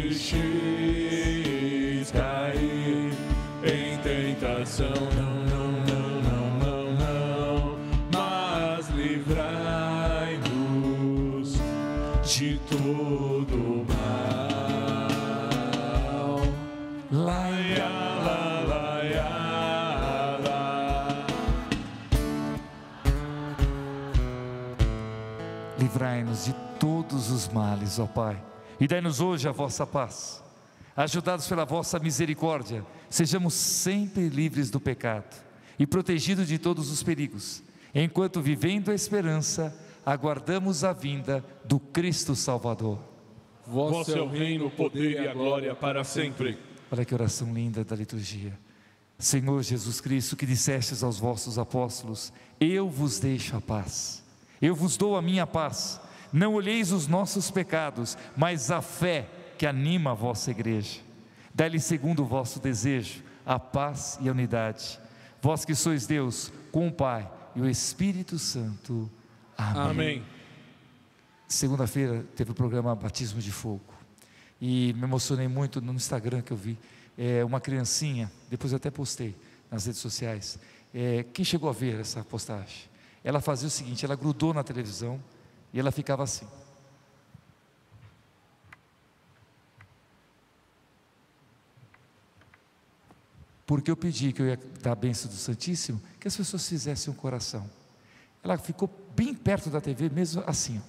[0.00, 1.00] deixeis
[2.10, 3.12] cair
[3.64, 7.78] em tentação, não, não, não, não, não, não,
[8.12, 10.36] mas livrai-nos
[12.28, 13.96] de todo mal.
[25.78, 28.36] Livrai-nos de todos os males, ó Pai
[28.80, 30.42] e dai-nos hoje a vossa paz.
[30.96, 35.36] Ajudados pela vossa misericórdia, sejamos sempre livres do pecado
[35.78, 37.62] e protegidos de todos os perigos,
[37.94, 42.98] enquanto vivendo a esperança, aguardamos a vinda do Cristo Salvador.
[43.66, 46.56] Vosso é o reino, o poder e a glória para sempre.
[46.90, 48.56] Olha que oração linda da liturgia.
[49.18, 54.22] Senhor Jesus Cristo, que dissestes aos vossos apóstolos: Eu vos deixo a paz,
[54.62, 56.00] eu vos dou a minha paz.
[56.36, 59.26] Não olheis os nossos pecados, mas a fé
[59.56, 61.00] que anima a vossa igreja.
[61.54, 65.00] Dá-lhe segundo o vosso desejo a paz e a unidade.
[65.40, 69.10] Vós que sois Deus, com o Pai e o Espírito Santo.
[69.56, 69.90] Amém.
[69.90, 70.26] Amém.
[71.48, 73.94] Segunda-feira teve o programa Batismo de Fogo.
[74.60, 76.76] E me emocionei muito no Instagram que eu vi.
[77.16, 79.34] É, uma criancinha, depois eu até postei
[79.70, 80.58] nas redes sociais.
[80.92, 82.90] É, quem chegou a ver essa postagem?
[83.24, 85.18] Ela fazia o seguinte: ela grudou na televisão
[85.76, 86.46] e ela ficava assim.
[93.66, 97.12] Porque eu pedi que eu ia dar a bênção do Santíssimo, que as pessoas fizessem
[97.12, 97.68] um coração.
[98.42, 100.80] Ela ficou bem perto da TV, mesmo assim.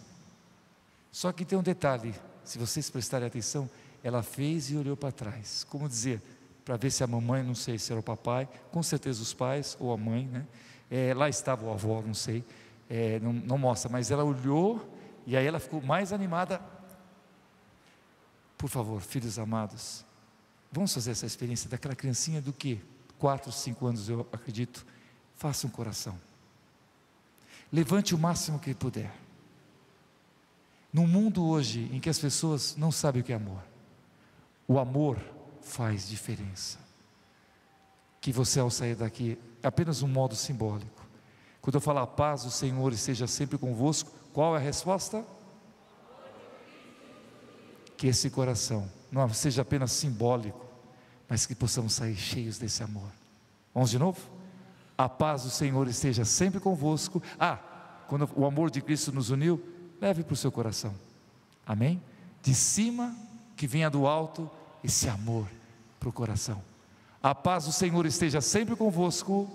[1.12, 2.16] Só que tem um detalhe:
[2.46, 3.70] se vocês prestarem atenção,
[4.02, 5.66] ela fez e olhou para trás.
[5.66, 6.22] Como dizer,
[6.64, 9.76] para ver se a mamãe, não sei se era o papai, com certeza os pais
[9.82, 10.48] ou a mãe, né?
[10.90, 12.46] É, lá estava o avó, não sei,
[12.90, 14.94] é, não, não mostra, mas ela olhou
[15.26, 16.62] e aí ela ficou mais animada.
[18.58, 20.06] Por favor, filhos amados,
[20.72, 22.82] vamos fazer essa experiência daquela criancinha do que?
[23.20, 24.86] Quatro, cinco anos, eu acredito.
[25.36, 26.20] Faça um coração.
[27.72, 29.14] Levante o máximo que puder.
[30.92, 33.62] No mundo hoje em que as pessoas não sabem o que é amor,
[34.68, 35.20] o amor
[35.62, 36.80] faz diferença.
[38.20, 40.97] Que você, ao sair daqui, é apenas um modo simbólico.
[41.68, 45.26] Quando eu falar a paz do Senhor esteja sempre convosco, qual é a resposta?
[47.98, 50.66] Que esse coração não seja apenas simbólico,
[51.28, 53.10] mas que possamos sair cheios desse amor.
[53.74, 54.18] Vamos de novo?
[54.98, 57.22] A paz do Senhor esteja sempre convosco.
[57.38, 57.60] Ah,
[58.08, 59.62] quando o amor de Cristo nos uniu,
[60.00, 60.96] leve para o seu coração.
[61.66, 62.02] Amém?
[62.42, 63.14] De cima,
[63.58, 64.50] que venha do alto,
[64.82, 65.46] esse amor
[66.00, 66.64] para o coração.
[67.22, 69.50] A paz do Senhor esteja sempre convosco.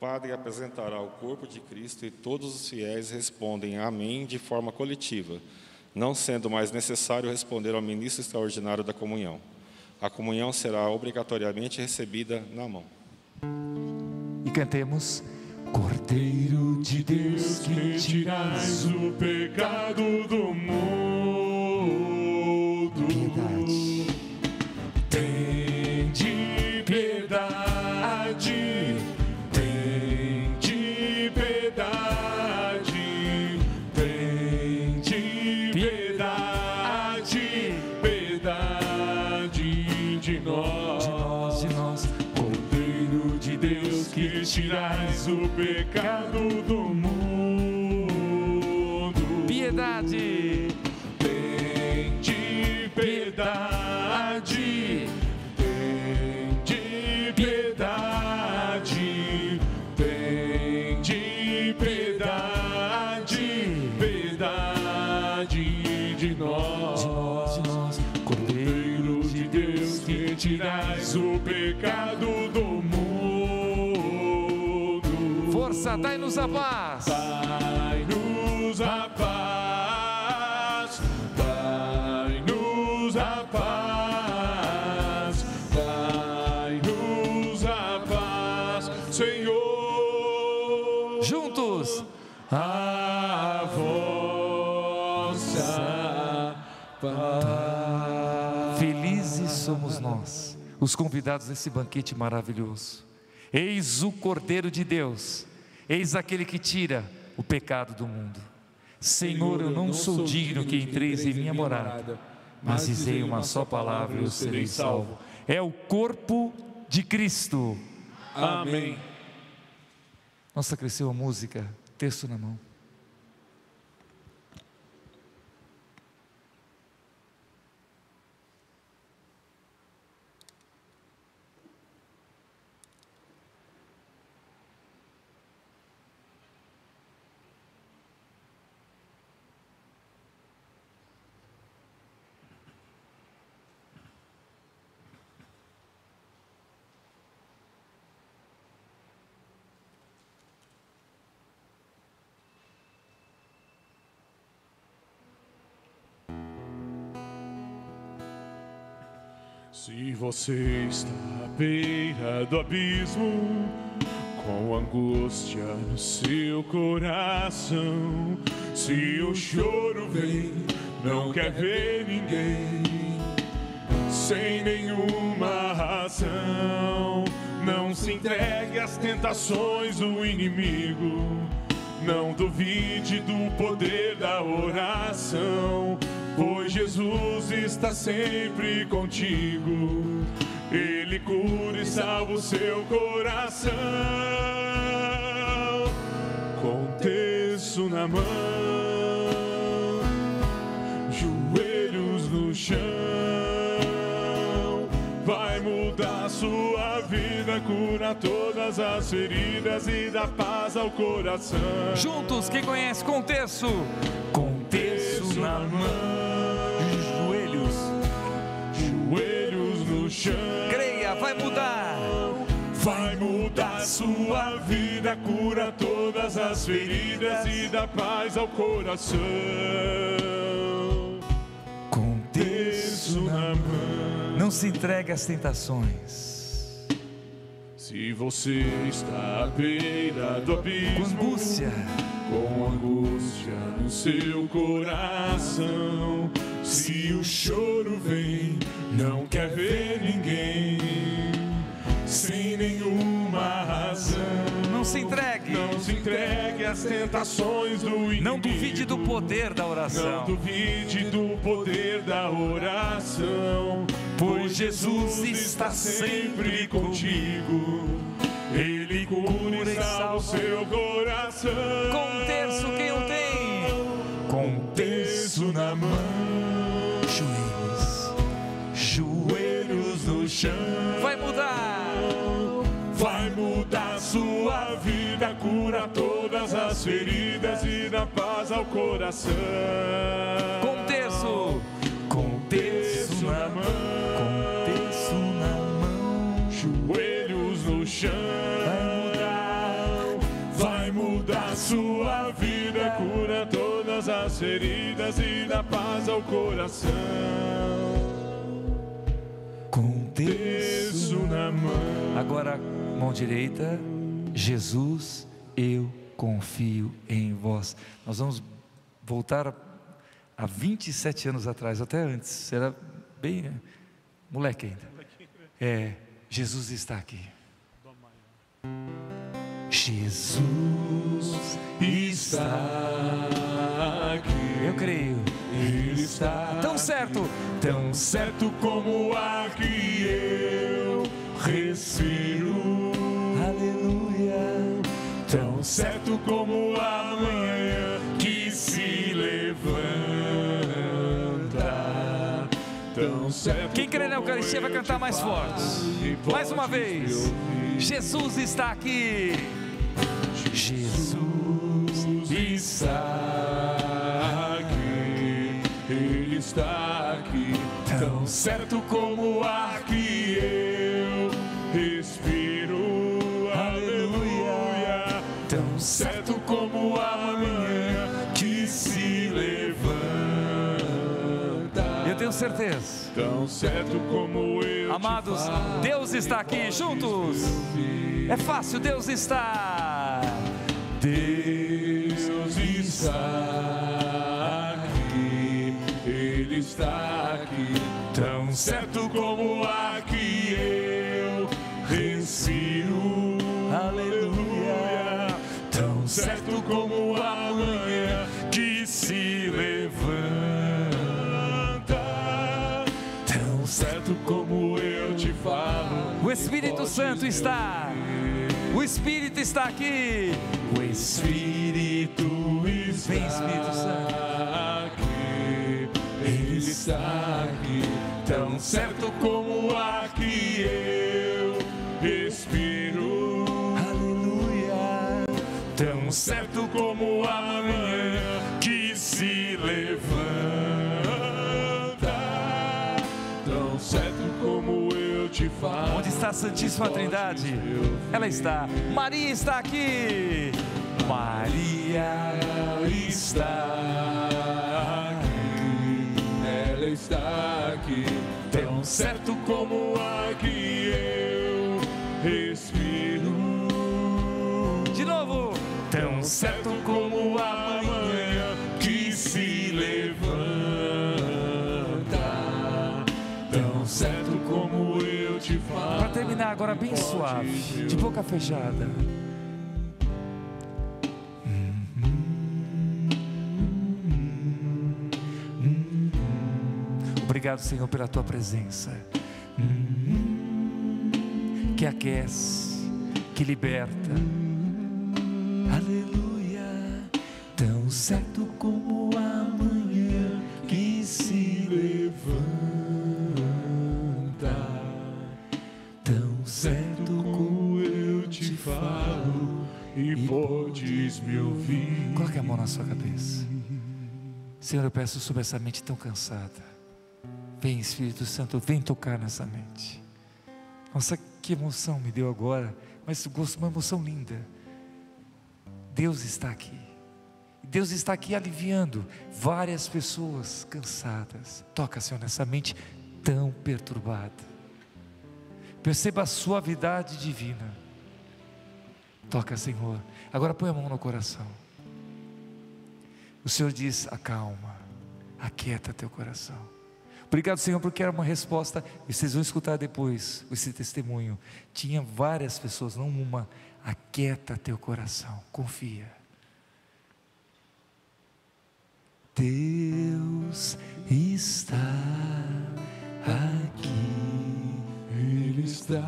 [0.00, 5.40] Padre apresentará o corpo de Cristo e todos os fiéis respondem Amém de forma coletiva,
[5.94, 9.40] não sendo mais necessário responder ao ministro extraordinário da comunhão.
[10.00, 12.84] A comunhão será obrigatoriamente recebida na mão.
[14.44, 15.22] E cantemos
[15.72, 22.17] Cordeiro de Deus que tirais o pecado do mundo.
[45.48, 48.06] O pecado do mundo.
[49.46, 50.68] piedade.
[52.94, 55.06] Piedade,
[55.56, 59.60] tende piedade,
[59.96, 63.36] tende piedade,
[63.98, 65.64] piedade
[66.16, 67.00] de nós.
[67.00, 72.97] De nós, de nós, Cordeiro de Deus que tirais o pecado do mundo.
[75.78, 77.04] Força, dai-nos a paz.
[77.04, 81.00] Dai-nos a paz,
[81.36, 89.52] dai-nos a paz, dai-nos a paz, Senhor.
[91.22, 92.02] Juntos.
[92.50, 93.70] A
[95.26, 95.46] vossa
[97.00, 98.78] paz.
[98.80, 103.06] Felizes somos nós, os convidados desse banquete maravilhoso.
[103.52, 105.46] Eis o Cordeiro de Deus,
[105.88, 107.04] eis aquele que tira
[107.36, 108.40] o pecado do mundo.
[109.00, 112.18] Senhor, eu não sou digno que entreis em minha morada,
[112.62, 115.18] mas dizei uma só palavra e eu serei salvo.
[115.46, 116.52] É o corpo
[116.88, 117.78] de Cristo.
[118.34, 118.98] Amém.
[120.54, 122.58] Nossa, cresceu a música, texto na mão.
[159.98, 161.10] Se você está
[161.44, 163.68] à beira do abismo,
[164.46, 168.38] com angústia no seu coração,
[168.76, 170.52] se o choro vem,
[171.02, 172.80] não quer ver ninguém,
[174.08, 177.24] sem nenhuma razão,
[177.66, 181.26] não se entregue às tentações do inimigo.
[182.04, 185.98] Não duvide do poder da oração
[186.38, 190.24] pois Jesus está sempre contigo.
[190.70, 193.72] Ele cura e salva o seu coração.
[196.62, 198.22] Com terço na mão,
[201.10, 202.78] joelhos no chão.
[205.24, 211.58] Vai mudar sua vida, cura todas as feridas e dá paz ao coração.
[211.96, 213.68] Juntos, quem conhece contexto?
[214.68, 216.28] Contexto na mão.
[220.18, 220.32] chão.
[220.68, 221.96] Creia, vai mudar.
[222.74, 229.18] Vai mudar sua vida, cura todas as feridas e dá paz ao coração.
[231.90, 234.38] Com terço na mão.
[234.38, 236.37] Não se entregue às tentações.
[237.88, 241.72] Se você está à beira do abismo, com angústia,
[242.28, 246.30] com angústia no seu coração,
[246.62, 248.58] se o choro vem,
[248.92, 250.76] não quer ver ninguém,
[252.04, 254.57] sem nenhuma razão.
[254.88, 258.24] Não se entregue, não se entregue às tentações do inimigo.
[258.24, 260.20] Não duvide do poder da oração.
[260.20, 263.86] Não duvide do poder da oração,
[264.16, 268.00] pois Jesus está sempre contigo.
[268.54, 271.50] Ele cura e salva o seu coração.
[271.92, 274.26] Com terço quem o tem?
[274.26, 276.17] Com terço na mão
[286.38, 289.32] todas as feridas e dá paz ao coração.
[290.60, 291.60] Com terço,
[292.08, 293.64] com terço na mão,
[294.16, 298.10] com terço na mão, joelhos no chão.
[298.64, 300.16] Vai mudar,
[300.54, 307.48] vai mudar sua vida, cura todas as feridas e dá paz ao coração
[310.14, 312.18] terço na mão.
[312.18, 312.58] Agora,
[312.98, 313.78] mão direita,
[314.34, 317.76] Jesus, eu confio em vós.
[318.04, 318.42] Nós vamos
[319.04, 319.54] voltar
[320.36, 322.74] a 27 anos atrás, até antes, era
[323.22, 323.52] bem
[324.28, 324.88] moleque ainda.
[325.60, 325.94] É,
[326.28, 327.20] Jesus está aqui.
[329.70, 333.28] Jesus está
[334.14, 334.66] aqui.
[334.66, 335.16] Eu creio.
[335.52, 337.20] Ele está tão certo,
[337.60, 341.04] tão certo como o que eu
[341.40, 342.77] respiro.
[345.58, 349.58] Tão certo como a manhã que se levanta.
[352.94, 355.60] Tão certo Quem crê na Eucaristia vai cantar mais forte.
[356.30, 357.32] Mais uma vez.
[357.76, 359.32] Jesus está aqui.
[360.54, 363.76] Jesus está
[364.60, 367.52] aqui, Ele está aqui,
[367.98, 370.67] tão certo como o ar que eu
[375.88, 379.88] certo como a manhã que se levanta.
[382.06, 383.10] Eu tenho certeza.
[383.14, 384.92] Tão certo como eu.
[384.94, 385.40] Amados,
[385.82, 387.38] Deus está aqui juntos.
[388.28, 390.20] É fácil, Deus está.
[391.00, 393.14] Deus está
[394.74, 395.74] aqui,
[396.04, 397.72] Ele está aqui,
[398.14, 398.87] tão certo
[406.68, 409.94] como a manhã que se levanta,
[413.26, 416.22] tão certo como eu te falo.
[416.22, 417.90] O Espírito Santo está.
[418.74, 420.32] O Espírito está aqui.
[420.78, 422.22] O Espírito
[422.90, 424.14] está Vem, Espírito Santo.
[424.86, 425.88] aqui.
[426.22, 427.82] Ele está aqui,
[428.26, 429.47] tão certo como
[436.08, 440.08] Tão certo como a manhã que se levanta.
[443.44, 445.98] Tão certo como eu te falo.
[445.98, 447.54] Onde está a Santíssima Trindade?
[448.10, 448.66] Ela está.
[448.94, 450.50] Maria está aqui.
[451.06, 452.32] Maria
[452.86, 453.68] está
[455.12, 456.14] aqui.
[456.72, 458.06] Ela está aqui,
[458.50, 461.78] tão certo como a que eu
[462.22, 462.67] respiro.
[466.28, 470.26] Certo como a manhã que se levanta,
[473.50, 476.00] tão certo como eu te falo.
[476.00, 478.86] para terminar agora bem suave, de boca fechada.
[487.24, 488.90] Obrigado, Senhor, pela tua presença.
[491.76, 492.90] Que aquece,
[493.34, 494.47] que liberta.
[495.72, 497.02] Aleluia.
[497.56, 502.18] Tão certo como a manhã que se levanta.
[506.04, 509.66] Tão certo como eu te falo
[509.96, 512.12] e podes me ouvir.
[512.14, 513.46] Coloque a mão na sua cabeça.
[514.60, 516.62] Senhor, eu peço sobre essa mente tão cansada.
[517.60, 520.02] Vem, Espírito Santo, vem tocar nessa mente.
[520.94, 524.46] Nossa, que emoção me deu agora, mas gosto, uma emoção linda.
[525.98, 526.78] Deus está aqui.
[527.60, 531.64] Deus está aqui aliviando várias pessoas cansadas.
[531.74, 532.76] Toca, Senhor, nessa mente
[533.24, 534.44] tão perturbada.
[535.82, 537.76] Perceba a suavidade divina.
[539.28, 540.00] Toca, Senhor.
[540.32, 541.46] Agora põe a mão no coração.
[543.44, 544.76] O Senhor diz: acalma,
[545.36, 546.78] aquieta teu coração.
[547.26, 548.84] Obrigado, Senhor, porque era uma resposta.
[549.08, 551.36] E vocês vão escutar depois esse testemunho.
[551.74, 553.48] Tinha várias pessoas, não uma.
[553.88, 556.12] Aquieta teu coração, confia.
[559.34, 560.76] Deus
[561.10, 561.74] está
[563.24, 563.88] aqui.
[565.10, 566.04] Ele está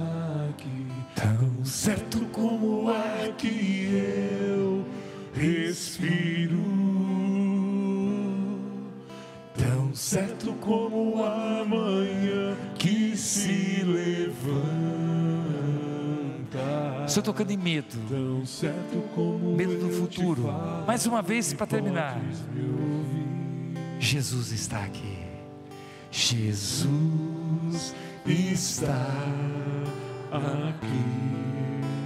[0.50, 4.86] aqui, Tão certo como o ar que eu
[5.32, 6.62] respiro.
[9.56, 14.89] Tão certo como a manhã que se levanta.
[17.10, 17.96] Estou tocando em medo,
[19.56, 20.44] medo do futuro.
[20.86, 22.20] Mais uma vez para terminar.
[23.98, 25.18] Jesus está aqui.
[26.12, 29.08] Jesus está
[30.30, 30.86] aqui.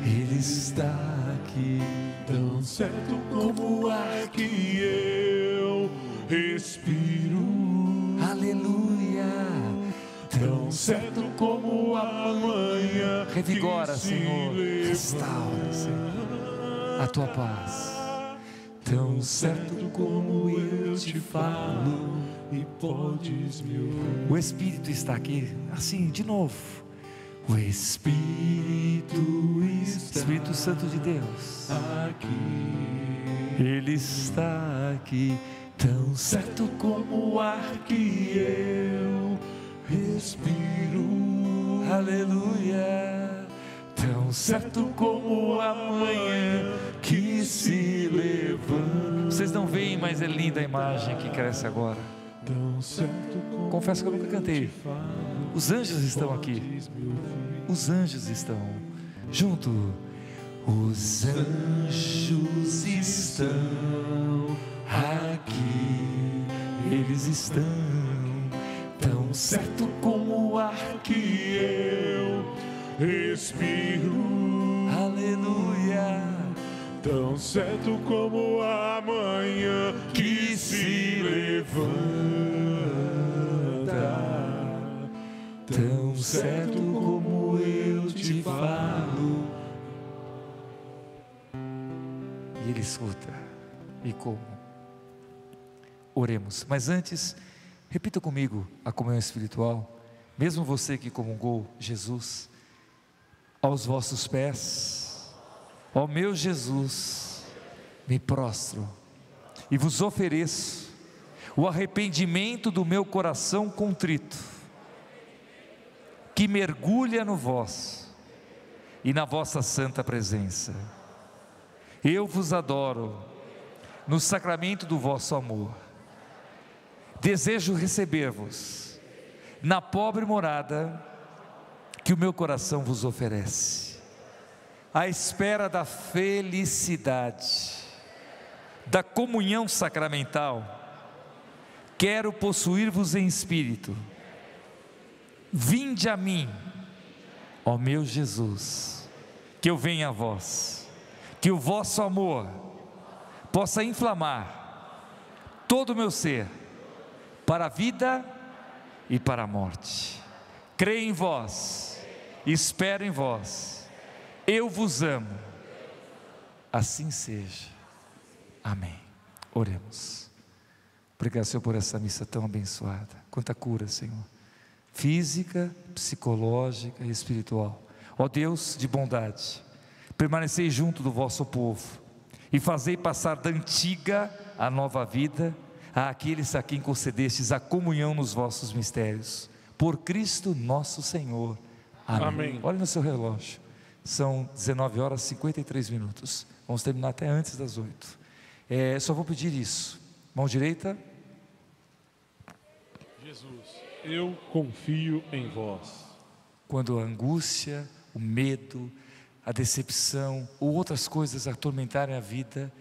[0.07, 0.97] Ele está
[1.35, 1.81] aqui.
[2.27, 5.91] Tão certo como o ar que eu
[6.31, 7.45] respiro.
[8.27, 9.64] Aleluia.
[10.45, 13.27] Tão certo como a manhã.
[13.35, 14.55] Revigora, Senhor.
[14.87, 17.95] Restaura, Senhor, a tua paz.
[18.85, 22.19] Tão certo como eu te falo
[22.53, 24.31] e podes me ouvir.
[24.31, 26.55] O Espírito está aqui, assim, de novo.
[27.49, 29.17] O Espírito,
[29.83, 31.71] está Espírito Santo de Deus,
[32.07, 35.37] Aqui, Ele está aqui.
[35.77, 39.39] Tão certo como o ar que eu
[39.89, 41.05] respiro.
[41.93, 43.47] Aleluia.
[43.95, 49.25] Tão certo como a manhã que se levanta.
[49.27, 51.99] Vocês não veem, mas é linda a imagem que cresce agora.
[53.71, 54.71] Confesso que eu nunca cantei.
[55.55, 56.81] Os anjos estão aqui.
[57.69, 58.59] Os anjos estão
[59.31, 59.95] junto.
[60.67, 64.57] Os anjos estão
[64.87, 66.45] aqui.
[66.91, 68.14] Eles estão
[69.35, 72.55] tão certo como o ar que eu
[73.05, 74.15] respiro.
[74.97, 76.23] Aleluia.
[77.03, 81.75] Tão certo como a manhã que se levanta.
[85.67, 89.49] Tão certo como eu te falo.
[92.65, 93.35] E ele escuta.
[94.05, 94.39] E como?
[96.15, 96.65] Oremos.
[96.69, 97.35] Mas antes,
[97.95, 100.01] repita comigo a comunhão espiritual.
[100.37, 102.51] Mesmo você que comungou Jesus,
[103.63, 105.33] aos vossos pés,
[105.95, 107.45] ó meu Jesus,
[108.09, 108.89] me prostro
[109.71, 110.93] e vos ofereço
[111.57, 114.37] o arrependimento do meu coração contrito,
[116.35, 118.13] que mergulha no vosso
[119.05, 120.75] e na vossa santa presença.
[122.03, 123.25] Eu vos adoro
[124.05, 125.84] no sacramento do vosso amor.
[127.21, 129.01] Desejo receber-vos
[129.63, 131.03] na pobre morada
[132.05, 133.99] que o meu coração vos oferece,
[134.93, 137.73] à espera da felicidade,
[138.85, 140.83] da comunhão sacramental.
[141.97, 143.97] Quero possuir-vos em espírito.
[145.51, 146.51] Vinde a mim,
[147.65, 149.09] ó meu Jesus,
[149.63, 150.87] que eu venha a vós,
[151.41, 152.47] que o vosso amor
[153.51, 154.63] possa inflamar
[155.67, 156.47] todo o meu ser
[157.47, 158.25] para a vida
[159.09, 160.23] e para a morte.
[160.77, 162.01] Creio em vós,
[162.45, 163.89] espero em vós,
[164.47, 165.39] eu vos amo.
[166.73, 167.69] Assim seja.
[168.63, 168.99] Amém.
[169.53, 170.29] Oremos.
[171.17, 173.15] Obrigado, Senhor, por essa missa tão abençoada.
[173.31, 174.25] Quanta cura, Senhor.
[174.93, 177.81] Física, psicológica e espiritual.
[178.19, 179.63] Ó Deus de bondade,
[180.17, 182.01] permanecei junto do vosso povo
[182.53, 185.55] e fazei passar da antiga a nova vida
[185.95, 189.49] àqueles a quem concedestes a comunhão nos vossos mistérios.
[189.79, 191.59] Por Cristo nosso Senhor.
[192.07, 192.29] Amém.
[192.29, 192.61] Amém.
[192.63, 193.61] Olhe no seu relógio.
[194.03, 196.47] São 19 horas e 53 minutos.
[196.67, 198.19] Vamos terminar até antes das 8.
[198.69, 200.01] É, só vou pedir isso.
[200.35, 200.97] Mão direita.
[203.25, 206.05] Jesus, eu confio em vós.
[206.69, 208.91] Quando a angústia, o medo,
[209.45, 212.73] a decepção ou outras coisas atormentarem a vida.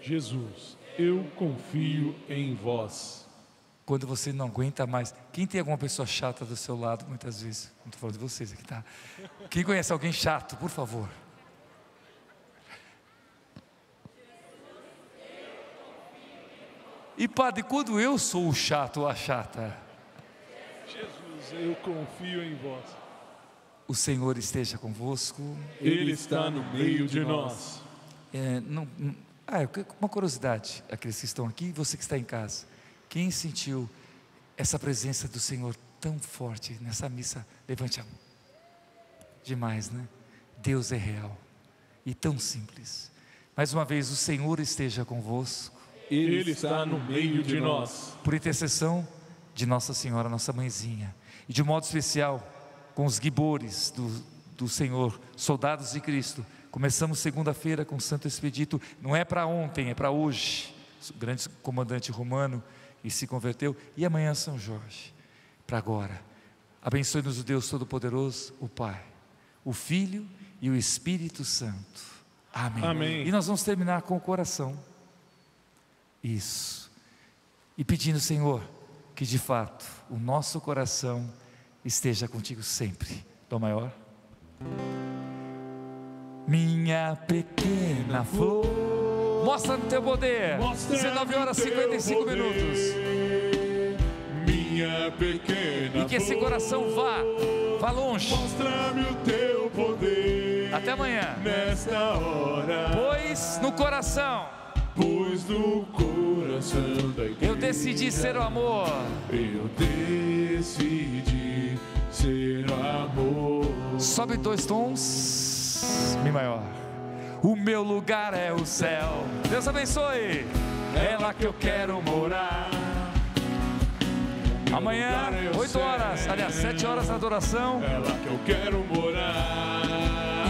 [0.00, 3.26] Jesus, eu confio em vós.
[3.86, 5.14] Quando você não aguenta mais.
[5.32, 7.72] Quem tem alguma pessoa chata do seu lado, muitas vezes?
[7.80, 8.84] Não estou falando de vocês aqui, tá?
[9.48, 11.08] Quem conhece alguém chato, por favor?
[17.16, 19.76] E padre, quando eu sou o chato ou a chata?
[20.86, 22.84] Jesus, eu confio em vós.
[23.88, 25.56] O Senhor esteja convosco.
[25.80, 27.82] Ele está no meio de nós.
[28.32, 28.86] É, não,
[29.48, 29.68] ah,
[29.98, 32.66] uma curiosidade, aqueles que estão aqui e você que está em casa.
[33.08, 33.88] Quem sentiu
[34.56, 37.46] essa presença do Senhor tão forte nessa missa?
[37.66, 38.12] Levante a mão.
[39.42, 40.06] Demais, né?
[40.58, 41.36] Deus é real
[42.04, 43.10] e tão simples.
[43.56, 45.78] Mais uma vez, o Senhor esteja convosco.
[46.10, 48.14] Ele está no meio de nós.
[48.22, 49.06] Por intercessão
[49.54, 51.14] de Nossa Senhora, nossa mãezinha.
[51.48, 52.46] E de modo especial,
[52.94, 54.24] com os guibores do,
[54.56, 56.44] do Senhor, soldados de Cristo.
[56.78, 60.72] Começamos segunda-feira com o Santo Expedito, não é para ontem, é para hoje.
[61.10, 62.62] O grande comandante romano
[63.02, 63.76] e se converteu.
[63.96, 65.12] E amanhã São Jorge,
[65.66, 66.22] para agora.
[66.80, 69.04] Abençoe-nos o Deus Todo-Poderoso, o Pai,
[69.64, 70.24] o Filho
[70.62, 72.00] e o Espírito Santo.
[72.54, 72.84] Amém.
[72.84, 73.26] Amém.
[73.26, 74.78] E nós vamos terminar com o coração.
[76.22, 76.92] Isso.
[77.76, 78.62] E pedindo, Senhor,
[79.16, 81.28] que de fato o nosso coração
[81.84, 83.26] esteja contigo sempre.
[83.50, 83.92] Dó maior.
[86.48, 88.64] Minha pequena flor.
[89.44, 90.58] Mostra no teu poder.
[90.58, 92.36] Mostra 19 horas e 55 poder.
[92.36, 92.78] minutos.
[94.46, 97.18] Minha pequena E que esse coração vá,
[97.78, 98.34] vá longe.
[98.34, 100.72] Mostra-me o teu poder.
[100.74, 101.36] Até amanhã.
[101.44, 102.90] Nesta hora.
[102.94, 104.46] Pois no coração.
[104.96, 107.52] Pois no coração da igreja.
[107.52, 108.88] Eu decidi ser o amor.
[109.30, 111.78] Eu decidi
[112.10, 113.66] ser amor.
[113.98, 114.98] Sobe dois tons,
[116.22, 116.62] Mi maior.
[117.42, 119.24] O meu lugar é o céu.
[119.48, 120.46] Deus abençoe.
[120.94, 122.68] É lá que eu quero morar.
[124.72, 127.82] Amanhã, 8 horas, aliás, 7 horas na adoração.
[127.82, 129.82] É lá que eu quero morar.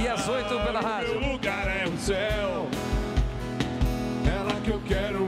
[0.03, 1.21] E às 8 pela rádio.
[1.21, 2.67] Meu lugar é o céu.
[4.27, 5.28] É lá que eu quero